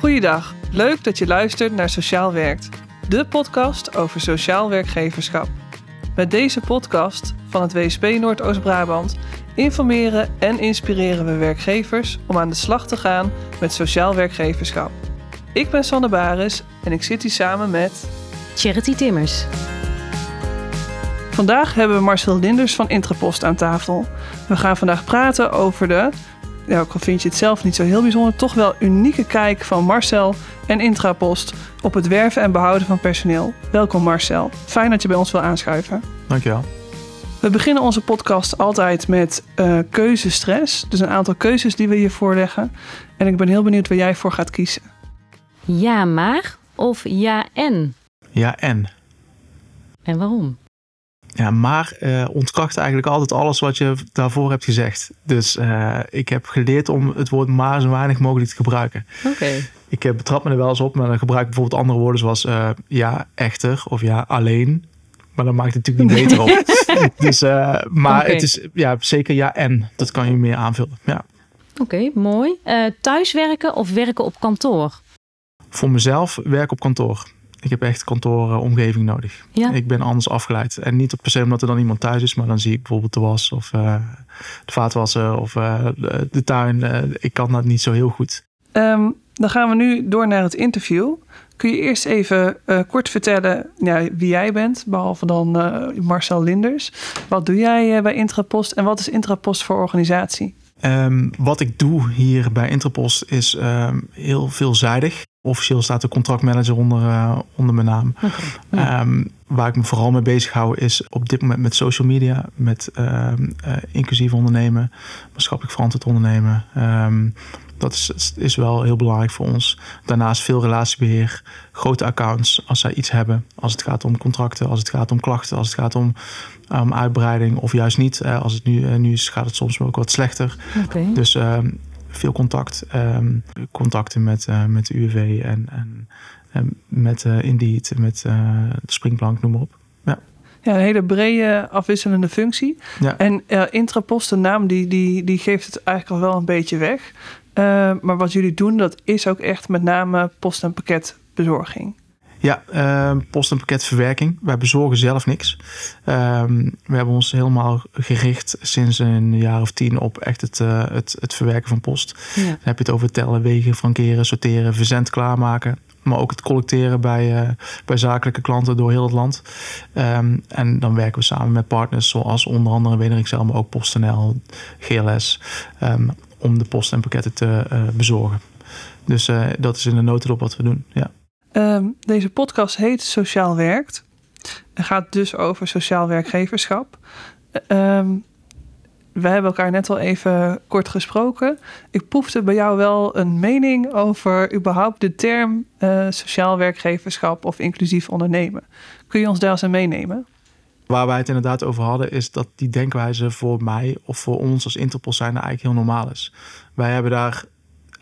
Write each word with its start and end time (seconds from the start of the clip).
Goeiedag, 0.00 0.54
leuk 0.70 1.04
dat 1.04 1.18
je 1.18 1.26
luistert 1.26 1.72
naar 1.72 1.88
Sociaal 1.88 2.32
Werkt, 2.32 2.68
de 3.08 3.26
podcast 3.26 3.96
over 3.96 4.20
sociaal 4.20 4.68
werkgeverschap. 4.68 5.48
Met 6.14 6.30
deze 6.30 6.60
podcast 6.60 7.34
van 7.48 7.62
het 7.62 7.72
WSP 7.72 8.02
Noordoost-Brabant 8.02 9.16
informeren 9.54 10.34
en 10.38 10.58
inspireren 10.58 11.24
we 11.24 11.36
werkgevers 11.36 12.18
om 12.26 12.38
aan 12.38 12.48
de 12.48 12.54
slag 12.54 12.86
te 12.86 12.96
gaan 12.96 13.32
met 13.60 13.72
sociaal 13.72 14.14
werkgeverschap. 14.14 14.90
Ik 15.52 15.70
ben 15.70 15.84
Sanne 15.84 16.08
Baris 16.08 16.62
en 16.84 16.92
ik 16.92 17.02
zit 17.02 17.22
hier 17.22 17.30
samen 17.30 17.70
met 17.70 18.08
Charity 18.54 18.94
Timmers. 18.94 19.44
Vandaag 21.30 21.74
hebben 21.74 21.96
we 21.96 22.02
Marcel 22.02 22.38
Linders 22.38 22.74
van 22.74 22.88
Intrapost 22.88 23.44
aan 23.44 23.56
tafel. 23.56 24.06
We 24.48 24.56
gaan 24.56 24.76
vandaag 24.76 25.04
praten 25.04 25.52
over 25.52 25.88
de, 25.88 26.08
ja, 26.70 26.80
ook 26.80 26.92
al 26.92 27.00
vind 27.00 27.22
je 27.22 27.28
het 27.28 27.36
zelf 27.36 27.64
niet 27.64 27.74
zo 27.74 27.82
heel 27.82 28.02
bijzonder, 28.02 28.36
toch 28.36 28.54
wel 28.54 28.74
unieke 28.78 29.24
kijk 29.24 29.64
van 29.64 29.84
Marcel 29.84 30.34
en 30.66 30.80
Intrapost 30.80 31.54
op 31.82 31.94
het 31.94 32.08
werven 32.08 32.42
en 32.42 32.52
behouden 32.52 32.86
van 32.86 33.00
personeel. 33.00 33.54
Welkom 33.72 34.02
Marcel, 34.02 34.50
fijn 34.66 34.90
dat 34.90 35.02
je 35.02 35.08
bij 35.08 35.16
ons 35.16 35.30
wil 35.30 35.40
aanschuiven. 35.40 36.02
Dankjewel. 36.26 36.64
We 37.40 37.50
beginnen 37.50 37.82
onze 37.82 38.00
podcast 38.00 38.58
altijd 38.58 39.08
met 39.08 39.44
uh, 39.56 39.78
keuzestress. 39.90 40.84
Dus 40.88 41.00
een 41.00 41.08
aantal 41.08 41.34
keuzes 41.34 41.76
die 41.76 41.88
we 41.88 42.00
je 42.00 42.10
voorleggen. 42.10 42.72
En 43.16 43.26
ik 43.26 43.36
ben 43.36 43.48
heel 43.48 43.62
benieuwd 43.62 43.88
waar 43.88 43.98
jij 43.98 44.14
voor 44.14 44.32
gaat 44.32 44.50
kiezen. 44.50 44.82
Ja, 45.64 46.04
maar 46.04 46.56
of 46.74 47.00
ja 47.04 47.46
en? 47.52 47.94
Ja 48.30 48.56
en. 48.56 48.90
En 50.02 50.18
waarom? 50.18 50.56
Ja, 51.34 51.50
maar 51.50 51.96
uh, 52.00 52.24
ontkracht 52.32 52.76
eigenlijk 52.76 53.06
altijd 53.06 53.32
alles 53.32 53.60
wat 53.60 53.78
je 53.78 53.94
daarvoor 54.12 54.50
hebt 54.50 54.64
gezegd. 54.64 55.10
Dus 55.24 55.56
uh, 55.56 56.00
ik 56.08 56.28
heb 56.28 56.46
geleerd 56.46 56.88
om 56.88 57.12
het 57.16 57.28
woord 57.28 57.48
maar 57.48 57.80
zo 57.80 57.90
weinig 57.90 58.18
mogelijk 58.18 58.50
te 58.50 58.56
gebruiken. 58.56 59.06
Oké. 59.18 59.34
Okay. 59.34 59.68
Ik 59.88 60.04
uh, 60.04 60.12
betrap 60.12 60.44
me 60.44 60.50
er 60.50 60.56
wel 60.56 60.68
eens 60.68 60.80
op, 60.80 60.94
maar 60.94 61.06
dan 61.06 61.18
gebruik 61.18 61.46
ik 61.46 61.46
bijvoorbeeld 61.46 61.80
andere 61.80 61.98
woorden 61.98 62.20
zoals 62.20 62.46
ja, 62.86 63.26
echter 63.34 63.82
of 63.88 64.00
ja, 64.00 64.24
alleen. 64.28 64.84
Maar 65.34 65.44
dan 65.44 65.54
maakt 65.54 65.74
het 65.74 65.86
natuurlijk 65.86 66.18
niet 66.18 66.28
beter 66.28 66.42
op. 66.42 66.64
dus, 67.26 67.40
maar 67.90 68.20
okay. 68.20 68.32
het 68.32 68.42
is 68.42 68.68
ja, 68.74 68.96
zeker 69.00 69.34
ja 69.34 69.54
en. 69.54 69.90
Dat 69.96 70.10
kan 70.10 70.26
je 70.26 70.36
meer 70.36 70.56
aanvullen. 70.56 70.98
Ja. 71.04 71.24
Oké, 71.72 71.82
okay, 71.82 72.10
mooi. 72.14 72.58
thuiswerken 73.00 73.74
of 73.74 73.90
werken 73.90 74.24
op 74.24 74.40
kantoor? 74.40 75.00
Voor 75.68 75.90
mezelf 75.90 76.38
werk 76.44 76.72
op 76.72 76.80
kantoor. 76.80 77.26
Ik 77.60 77.70
heb 77.70 77.82
echt 77.82 78.04
kantooromgeving 78.04 79.04
nodig. 79.04 79.44
Ja. 79.52 79.70
Ik 79.70 79.86
ben 79.86 80.00
anders 80.00 80.28
afgeleid. 80.28 80.76
En 80.76 80.96
niet 80.96 81.16
per 81.22 81.30
se 81.30 81.42
omdat 81.42 81.62
er 81.62 81.68
dan 81.68 81.78
iemand 81.78 82.00
thuis 82.00 82.22
is, 82.22 82.34
maar 82.34 82.46
dan 82.46 82.58
zie 82.58 82.72
ik 82.72 82.78
bijvoorbeeld 82.78 83.12
de 83.12 83.20
was 83.20 83.52
of 83.52 83.72
uh, 83.74 83.94
de 84.64 84.72
vaatwassen 84.72 85.38
of 85.38 85.54
uh, 85.54 85.86
de, 85.96 86.28
de, 86.30 86.44
tuin. 86.44 86.76
Uh, 86.76 86.98
ik 87.18 87.32
kan 87.32 87.52
dat 87.52 87.64
niet 87.64 87.80
zo 87.80 87.92
heel 87.92 88.08
goed. 88.08 88.44
Um, 88.72 89.14
dan 89.32 89.50
gaan 89.50 89.68
we 89.68 89.74
nu 89.74 90.08
door 90.08 90.28
naar 90.28 90.42
het 90.42 90.54
interview. 90.54 91.14
Kun 91.56 91.70
je 91.70 91.78
eerst 91.78 92.04
even 92.04 92.56
kort 92.88 93.08
vertellen 93.08 93.66
ja, 93.78 94.08
wie 94.12 94.28
jij 94.28 94.52
bent, 94.52 94.84
behalve 94.86 95.26
dan 95.26 95.50
Marcel 96.02 96.42
Linders. 96.42 96.92
Wat 97.28 97.46
doe 97.46 97.56
jij 97.56 98.02
bij 98.02 98.14
Intrapost 98.14 98.72
en 98.72 98.84
wat 98.84 99.00
is 99.00 99.08
Intrapost 99.08 99.62
voor 99.62 99.76
organisatie? 99.76 100.54
Um, 100.82 101.30
wat 101.38 101.60
ik 101.60 101.78
doe 101.78 102.10
hier 102.10 102.52
bij 102.52 102.68
Intrapost 102.68 103.24
is 103.26 103.56
um, 103.60 104.08
heel 104.10 104.48
veelzijdig. 104.48 105.24
Officieel 105.42 105.82
staat 105.82 106.00
de 106.00 106.08
contractmanager 106.08 106.76
onder, 106.76 107.02
uh, 107.02 107.38
onder 107.54 107.74
mijn 107.74 107.86
naam. 107.86 108.14
Okay, 108.16 108.30
ja. 108.70 109.00
um, 109.00 109.30
waar 109.46 109.68
ik 109.68 109.76
me 109.76 109.82
vooral 109.82 110.10
mee 110.10 110.22
bezig 110.22 110.52
hou 110.52 110.76
is 110.76 111.08
op 111.08 111.28
dit 111.28 111.40
moment 111.40 111.60
met 111.60 111.74
social 111.74 112.08
media, 112.08 112.44
met 112.54 112.90
uh, 112.98 113.32
inclusief 113.92 114.34
ondernemen, 114.34 114.92
maatschappelijk 115.32 115.74
verantwoord 115.74 116.04
ondernemen. 116.04 116.64
dat 117.78 117.92
is, 117.92 118.32
is 118.36 118.56
wel 118.56 118.82
heel 118.82 118.96
belangrijk 118.96 119.30
voor 119.30 119.46
ons. 119.46 119.78
Daarnaast 120.04 120.42
veel 120.42 120.62
relatiebeheer, 120.62 121.42
grote 121.72 122.04
accounts 122.04 122.62
als 122.66 122.80
zij 122.80 122.94
iets 122.94 123.10
hebben. 123.10 123.46
Als 123.54 123.72
het 123.72 123.82
gaat 123.82 124.04
om 124.04 124.18
contracten, 124.18 124.68
als 124.68 124.78
het 124.78 124.90
gaat 124.90 125.12
om 125.12 125.20
klachten, 125.20 125.56
als 125.56 125.66
het 125.66 125.78
gaat 125.80 125.94
om 125.94 126.12
um, 126.72 126.94
uitbreiding 126.94 127.56
of 127.56 127.72
juist 127.72 127.98
niet. 127.98 128.20
Uh, 128.24 128.42
als 128.42 128.52
het 128.52 128.64
nu, 128.64 128.98
nu 128.98 129.12
is, 129.12 129.28
gaat 129.28 129.46
het 129.46 129.56
soms 129.56 129.80
ook 129.80 129.96
wat 129.96 130.10
slechter. 130.10 130.56
Okay. 130.84 131.12
Dus 131.12 131.34
um, 131.34 131.80
veel 132.10 132.32
contact. 132.32 132.86
Um, 132.94 133.42
contacten 133.70 134.22
met, 134.22 134.46
uh, 134.50 134.64
met 134.64 134.86
de 134.86 134.94
UWV 134.94 135.40
en, 135.42 135.66
en, 135.70 136.08
en 136.52 136.76
met 136.88 137.24
Indeed, 137.24 137.92
met 137.98 138.20
de 138.22 138.70
springplank, 138.86 139.40
noem 139.40 139.50
maar 139.50 139.60
op. 139.60 139.78
Ja. 140.04 140.18
Ja, 140.62 140.74
een 140.74 140.80
hele 140.80 141.02
brede 141.02 141.68
afwisselende 141.70 142.28
functie. 142.28 142.78
Ja. 143.00 143.18
En 143.18 143.42
Intrapost, 143.70 144.30
de 144.30 144.36
naam, 144.36 144.66
die, 144.66 144.86
die, 144.86 145.24
die 145.24 145.38
geeft 145.38 145.66
het 145.66 145.82
eigenlijk 145.82 146.22
al 146.22 146.28
wel 146.28 146.38
een 146.38 146.44
beetje 146.44 146.76
weg. 146.76 147.12
maar 148.00 148.16
wat 148.16 148.32
jullie 148.32 148.54
doen, 148.54 148.76
dat 148.76 149.00
is 149.04 149.26
ook 149.26 149.38
echt 149.38 149.68
met 149.68 149.82
name 149.82 150.30
post- 150.38 150.62
en 150.62 150.72
pakketbezorging. 150.72 151.94
Ja, 152.40 152.62
uh, 152.74 153.16
post- 153.30 153.50
en 153.50 153.56
pakketverwerking. 153.56 154.38
Wij 154.42 154.58
bezorgen 154.58 154.96
zelf 154.96 155.26
niks. 155.26 155.58
Um, 156.06 156.74
we 156.84 156.96
hebben 156.96 157.14
ons 157.14 157.32
helemaal 157.32 157.82
gericht 157.92 158.56
sinds 158.60 158.98
een 158.98 159.36
jaar 159.36 159.60
of 159.60 159.70
tien 159.70 159.98
op 159.98 160.18
echt 160.18 160.40
het, 160.40 160.58
uh, 160.58 160.84
het, 160.90 161.16
het 161.20 161.34
verwerken 161.34 161.68
van 161.68 161.80
post. 161.80 162.32
Ja. 162.34 162.44
Dan 162.44 162.56
heb 162.60 162.78
je 162.78 162.84
het 162.84 162.90
over 162.90 163.10
tellen, 163.10 163.42
wegen, 163.42 163.74
frankeren, 163.74 164.24
sorteren, 164.24 164.74
verzend 164.74 165.10
klaarmaken. 165.10 165.78
Maar 166.02 166.18
ook 166.18 166.30
het 166.30 166.42
collecteren 166.42 167.00
bij, 167.00 167.42
uh, 167.42 167.48
bij 167.84 167.96
zakelijke 167.96 168.40
klanten 168.40 168.76
door 168.76 168.90
heel 168.90 169.02
het 169.02 169.12
land. 169.12 169.42
Um, 169.94 170.42
en 170.48 170.78
dan 170.78 170.94
werken 170.94 171.18
we 171.18 171.24
samen 171.24 171.52
met 171.52 171.68
partners 171.68 172.08
zoals 172.08 172.46
onder 172.46 172.72
andere 172.72 172.96
Wederikzijl, 172.96 173.44
maar 173.44 173.56
ook 173.56 173.68
PostNL, 173.68 174.40
GLS. 174.78 175.40
Um, 175.82 176.10
om 176.38 176.58
de 176.58 176.64
post 176.64 176.92
en 176.92 177.00
pakketten 177.00 177.32
te 177.32 177.66
uh, 177.72 177.82
bezorgen. 177.92 178.40
Dus 179.04 179.30
dat 179.58 179.76
is 179.76 179.86
in 179.86 179.94
de 179.94 180.02
notendop 180.02 180.40
wat 180.40 180.56
we 180.56 180.62
doen. 180.62 180.84
Ja. 180.92 181.10
Um, 181.52 181.96
deze 182.00 182.30
podcast 182.30 182.76
heet 182.76 183.02
Sociaal 183.02 183.56
Werkt. 183.56 184.04
En 184.74 184.84
gaat 184.84 185.12
dus 185.12 185.36
over 185.36 185.68
sociaal 185.68 186.08
werkgeverschap. 186.08 186.98
Um, 187.68 188.24
we 189.12 189.28
hebben 189.28 189.50
elkaar 189.50 189.70
net 189.70 189.90
al 189.90 189.98
even 189.98 190.60
kort 190.66 190.88
gesproken. 190.88 191.58
Ik 191.90 192.08
proefde 192.08 192.42
bij 192.42 192.54
jou 192.54 192.76
wel 192.76 193.16
een 193.16 193.38
mening 193.38 193.92
over 193.92 194.54
überhaupt 194.54 195.00
de 195.00 195.14
term 195.14 195.64
uh, 195.78 196.06
sociaal 196.10 196.56
werkgeverschap 196.56 197.44
of 197.44 197.58
inclusief 197.58 198.08
ondernemen. 198.08 198.62
Kun 199.06 199.20
je 199.20 199.28
ons 199.28 199.38
daar 199.38 199.50
eens 199.50 199.64
aan 199.64 199.70
meenemen? 199.70 200.26
Waar 200.86 201.06
wij 201.06 201.16
het 201.16 201.28
inderdaad 201.28 201.64
over 201.64 201.82
hadden, 201.82 202.10
is 202.10 202.30
dat 202.30 202.48
die 202.54 202.68
denkwijze 202.68 203.30
voor 203.30 203.62
mij 203.62 203.96
of 204.04 204.18
voor 204.18 204.38
ons 204.38 204.64
als 204.64 204.76
Interpol 204.76 205.12
zijn 205.12 205.32
eigenlijk 205.32 205.62
heel 205.62 205.72
normaal 205.72 206.10
is. 206.10 206.32
Wij 206.74 206.92
hebben 206.92 207.10
daar 207.10 207.44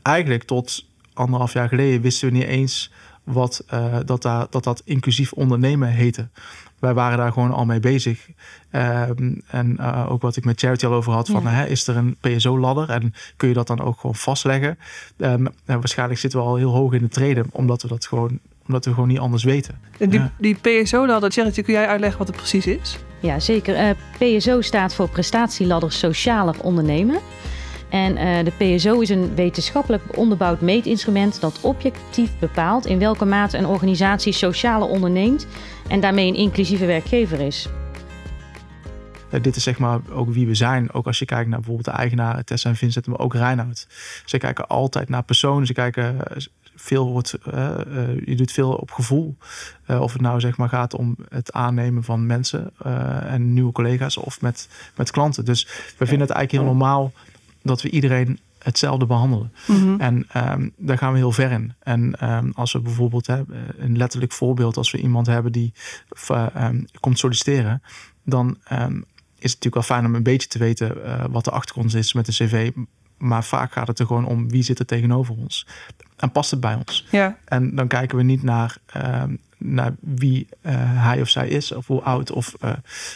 eigenlijk 0.03 0.43
tot 0.45 0.87
anderhalf 1.15 1.53
jaar 1.53 1.69
geleden 1.69 2.01
wisten 2.01 2.29
we 2.29 2.37
niet 2.37 2.47
eens 2.47 2.93
wat, 3.33 3.65
uh, 3.75 3.97
dat, 4.05 4.23
daar, 4.23 4.47
dat 4.51 4.65
dat 4.65 4.83
inclusief 4.85 5.33
ondernemen 5.33 5.89
heette. 5.89 6.29
Wij 6.79 6.95
waren 6.95 7.19
daar 7.19 7.33
gewoon 7.33 7.53
al 7.53 7.65
mee 7.65 7.81
bezig. 7.81 8.29
Um, 8.73 9.43
en 9.47 9.77
uh, 9.81 10.11
ook 10.11 10.23
wat 10.23 10.37
ik 10.37 10.45
met 10.45 10.61
Charity 10.61 10.87
al 10.87 10.93
over 10.93 11.13
had: 11.13 11.29
van, 11.29 11.43
ja. 11.43 11.49
hè, 11.49 11.67
is 11.67 11.87
er 11.87 11.97
een 11.97 12.17
PSO-ladder 12.21 12.91
en 12.91 13.15
kun 13.37 13.49
je 13.49 13.55
dat 13.55 13.67
dan 13.67 13.81
ook 13.81 14.01
gewoon 14.01 14.17
vastleggen? 14.17 14.79
Um, 15.17 15.47
en 15.65 15.79
waarschijnlijk 15.79 16.21
zitten 16.21 16.41
we 16.41 16.47
al 16.47 16.57
heel 16.57 16.73
hoog 16.73 16.93
in 16.93 17.03
de 17.03 17.09
treden, 17.09 17.47
omdat 17.51 17.83
we 17.83 17.89
dat 17.89 18.07
gewoon, 18.07 18.39
omdat 18.67 18.85
we 18.85 18.93
gewoon 18.93 19.09
niet 19.09 19.19
anders 19.19 19.45
weten. 19.45 19.79
En 19.99 20.11
die, 20.11 20.21
ja. 20.21 20.33
die 20.39 20.55
PSO-ladder, 20.55 21.31
Charity, 21.31 21.63
kun 21.63 21.75
jij 21.75 21.87
uitleggen 21.87 22.19
wat 22.19 22.29
het 22.29 22.37
precies 22.37 22.67
is? 22.67 22.99
Ja, 23.21 23.41
zeker. 23.41 23.97
Uh, 24.21 24.39
PSO 24.39 24.61
staat 24.61 24.95
voor 24.95 25.09
Prestatieladder 25.09 25.93
Socialer 25.93 26.61
Ondernemen. 26.63 27.21
En 27.89 28.17
uh, 28.17 28.45
de 28.45 28.75
PSO 28.77 29.01
is 29.01 29.09
een 29.09 29.35
wetenschappelijk 29.35 30.17
onderbouwd 30.17 30.61
meetinstrument 30.61 31.41
dat 31.41 31.61
objectief 31.61 32.31
bepaalt 32.39 32.87
in 32.87 32.99
welke 32.99 33.25
mate 33.25 33.59
een 33.59 33.67
organisatie 33.67 34.33
sociale 34.33 34.85
onderneemt 34.85 35.47
en 35.89 36.01
daarmee 36.01 36.29
een 36.29 36.35
inclusieve 36.35 36.87
werkgever 36.87 37.41
is. 37.41 37.69
Uh, 39.31 39.43
dit 39.43 39.57
is 39.57 39.63
zeg 39.63 39.79
maar 39.79 40.01
ook 40.13 40.33
wie 40.33 40.47
we 40.47 40.55
zijn. 40.55 40.93
Ook 40.93 41.07
als 41.07 41.19
je 41.19 41.25
kijkt 41.25 41.49
naar 41.49 41.59
bijvoorbeeld 41.59 41.87
de 41.87 42.01
eigenaren 42.01 42.45
Tessa 42.45 42.69
en 42.69 42.77
Vincent, 42.77 43.07
maar 43.07 43.19
ook 43.19 43.35
Reinoud. 43.35 43.87
Ze 44.25 44.39
kijken 44.39 44.67
altijd 44.67 45.09
naar 45.09 45.23
personen. 45.23 45.67
Ze 45.67 45.73
kijken 45.73 46.17
veel 46.75 47.07
wordt, 47.07 47.39
je 48.25 48.35
doet 48.37 48.53
veel 48.53 48.73
op 48.73 48.91
gevoel. 48.91 49.37
of 49.87 50.13
het 50.13 50.23
nou 50.23 50.41
zeg 50.41 50.57
maar 50.57 50.69
gaat 50.69 50.95
om 50.95 51.17
het 51.29 51.53
aannemen 51.53 52.05
van 52.05 52.27
mensen 52.27 52.71
en 53.29 53.53
nieuwe 53.53 53.73
collega's 53.73 54.17
of 54.17 54.41
met, 54.41 54.69
met 54.97 55.11
klanten. 55.11 55.45
Dus 55.45 55.65
we 55.97 56.07
vinden 56.07 56.27
het 56.27 56.37
eigenlijk 56.37 56.53
heel 56.53 56.75
normaal 56.75 57.13
dat 57.69 57.83
we 57.83 57.91
iedereen 57.91 58.39
hetzelfde 58.59 59.07
behandelen. 59.07 59.53
Mm-hmm. 59.67 60.01
En 60.01 60.27
um, 60.37 60.73
daar 60.77 60.99
gaan 60.99 61.13
we 61.13 61.19
heel 61.19 61.33
ver 61.33 61.51
in. 61.51 61.73
En 61.79 62.31
um, 62.31 62.53
als 62.55 62.73
we 62.73 62.81
bijvoorbeeld 62.81 63.27
hè, 63.27 63.43
een 63.79 63.97
letterlijk 63.97 64.33
voorbeeld, 64.33 64.77
als 64.77 64.91
we 64.91 64.99
iemand 64.99 65.27
hebben 65.27 65.53
die 65.53 65.73
uh, 66.31 66.47
um, 66.57 66.85
komt 67.01 67.19
solliciteren, 67.19 67.83
dan 68.25 68.59
is 69.39 69.53
het 69.53 69.63
natuurlijk 69.63 69.75
wel 69.75 69.83
fijn 69.83 70.07
om 70.07 70.15
een 70.15 70.23
beetje 70.23 70.49
te 70.49 70.59
weten 70.59 70.97
uh, 70.97 71.25
wat 71.31 71.45
de 71.45 71.51
achtergrond 71.51 71.95
is 71.95 72.13
met 72.13 72.29
een 72.29 72.35
cv. 72.35 72.71
maar 73.19 73.45
vaak 73.45 73.73
gaat 73.73 73.89
het 73.89 73.99
er 73.99 74.07
gewoon 74.07 74.27
om 74.27 74.51
wie 74.51 74.63
zit 74.63 74.79
er 74.79 74.87
tegenover 74.87 75.35
ons. 75.35 75.67
En 76.19 76.33
past 76.33 76.51
het 76.51 76.61
bij 76.61 76.75
ons? 76.75 77.07
Ja, 77.11 77.37
En 77.45 77.75
dan 77.75 77.87
kijken 77.87 78.17
we 78.17 78.23
niet 78.23 78.43
naar, 78.43 78.77
ehm, 78.87 79.35
naar 79.59 79.95
wie 80.01 80.47
eh, 80.61 80.75
hij 80.79 81.21
of 81.21 81.29
zij 81.29 81.49
is, 81.49 81.73
of 81.73 81.87
hoe 81.87 82.03
oud, 82.03 82.31
of, 82.33 82.55
eh, 82.61 82.73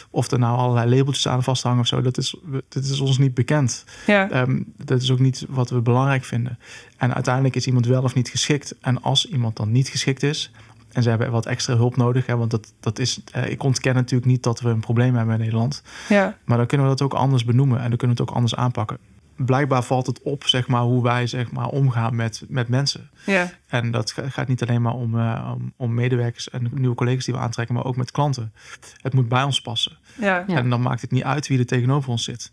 of 0.09 0.31
er 0.31 0.39
nou 0.39 0.57
allerlei 0.57 0.95
labeltjes 0.95 1.27
aan 1.27 1.43
vasthangen 1.43 1.79
of 1.79 1.87
zo. 1.87 2.01
Dat 2.01 2.17
is, 2.17 2.35
dat 2.69 2.83
is 2.83 2.99
ons 2.99 3.17
niet 3.17 3.33
bekend. 3.33 3.85
ja, 4.05 4.29
Ehm, 4.29 4.61
dat 4.77 5.01
is 5.01 5.11
ook 5.11 5.19
niet 5.19 5.45
wat 5.49 5.69
we 5.69 5.81
belangrijk 5.81 6.23
vinden. 6.23 6.59
En 6.97 7.13
uiteindelijk 7.13 7.55
is 7.55 7.67
iemand 7.67 7.85
wel 7.85 8.03
of 8.03 8.13
niet 8.15 8.29
geschikt. 8.29 8.75
En 8.81 9.01
als 9.01 9.25
iemand 9.29 9.55
dan 9.55 9.71
niet 9.71 9.87
geschikt 9.87 10.23
is, 10.23 10.51
en 10.91 11.03
ze 11.03 11.09
hebben 11.09 11.31
wat 11.31 11.45
extra 11.45 11.75
hulp 11.75 11.95
nodig, 11.95 12.25
hè, 12.25 12.37
want 12.37 12.51
dat, 12.51 12.73
dat 12.79 12.99
is, 12.99 13.19
eh, 13.31 13.49
ik 13.49 13.63
ontken 13.63 13.93
natuurlijk 13.95 14.31
niet 14.31 14.43
dat 14.43 14.59
we 14.59 14.69
een 14.69 14.79
probleem 14.79 15.15
hebben 15.15 15.33
in 15.33 15.39
Nederland. 15.41 15.83
ja, 16.09 16.37
Maar 16.43 16.57
dan 16.57 16.67
kunnen 16.67 16.87
we 16.87 16.95
dat 16.95 17.01
ook 17.01 17.13
anders 17.13 17.45
benoemen 17.45 17.77
en 17.81 17.89
dan 17.89 17.97
kunnen 17.97 18.15
we 18.15 18.21
het 18.21 18.31
ook 18.31 18.35
anders 18.37 18.55
aanpakken. 18.55 18.97
Blijkbaar 19.35 19.83
valt 19.83 20.07
het 20.07 20.21
op, 20.21 20.43
zeg 20.47 20.67
maar, 20.67 20.81
hoe 20.81 21.03
wij 21.03 21.27
zeg 21.27 21.51
maar, 21.51 21.67
omgaan 21.67 22.15
met, 22.15 22.43
met 22.47 22.67
mensen. 22.67 23.09
ja, 23.25 23.51
En 23.67 23.91
dat 23.91 24.11
ga- 24.11 24.29
gaat 24.29 24.47
niet 24.47 24.61
alleen 24.61 24.81
maar 24.81 24.93
om, 24.93 25.19
eh, 25.19 25.51
om, 25.55 25.73
om 25.77 25.93
medewerkers 25.93 26.49
en 26.49 26.69
nieuwe 26.73 26.95
collega's 26.95 27.25
die 27.25 27.33
we 27.33 27.39
aantrekken, 27.39 27.75
maar 27.75 27.85
ook 27.85 27.95
met 27.95 28.11
klanten. 28.11 28.53
Het 29.01 29.13
moet 29.13 29.29
bij 29.29 29.43
ons 29.43 29.61
passen. 29.61 29.97
ja, 30.19 30.43
Ja. 30.47 30.55
En 30.57 30.69
dan 30.69 30.81
maakt 30.81 31.01
het 31.01 31.11
niet 31.11 31.23
uit 31.23 31.47
wie 31.47 31.59
er 31.59 31.65
tegenover 31.65 32.09
ons 32.09 32.23
zit. 32.23 32.51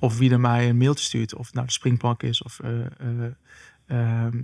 Of 0.00 0.18
wie 0.18 0.30
er 0.30 0.40
mij 0.40 0.68
een 0.68 0.76
mailtje 0.76 1.04
stuurt. 1.04 1.34
Of 1.34 1.46
het 1.46 1.54
nou 1.54 1.66
de 1.66 1.72
springplank 1.72 2.22
is. 2.22 2.42
Of 2.42 2.60
eh, 2.60 2.70
eh, 2.80 3.26
ehm, 3.86 4.36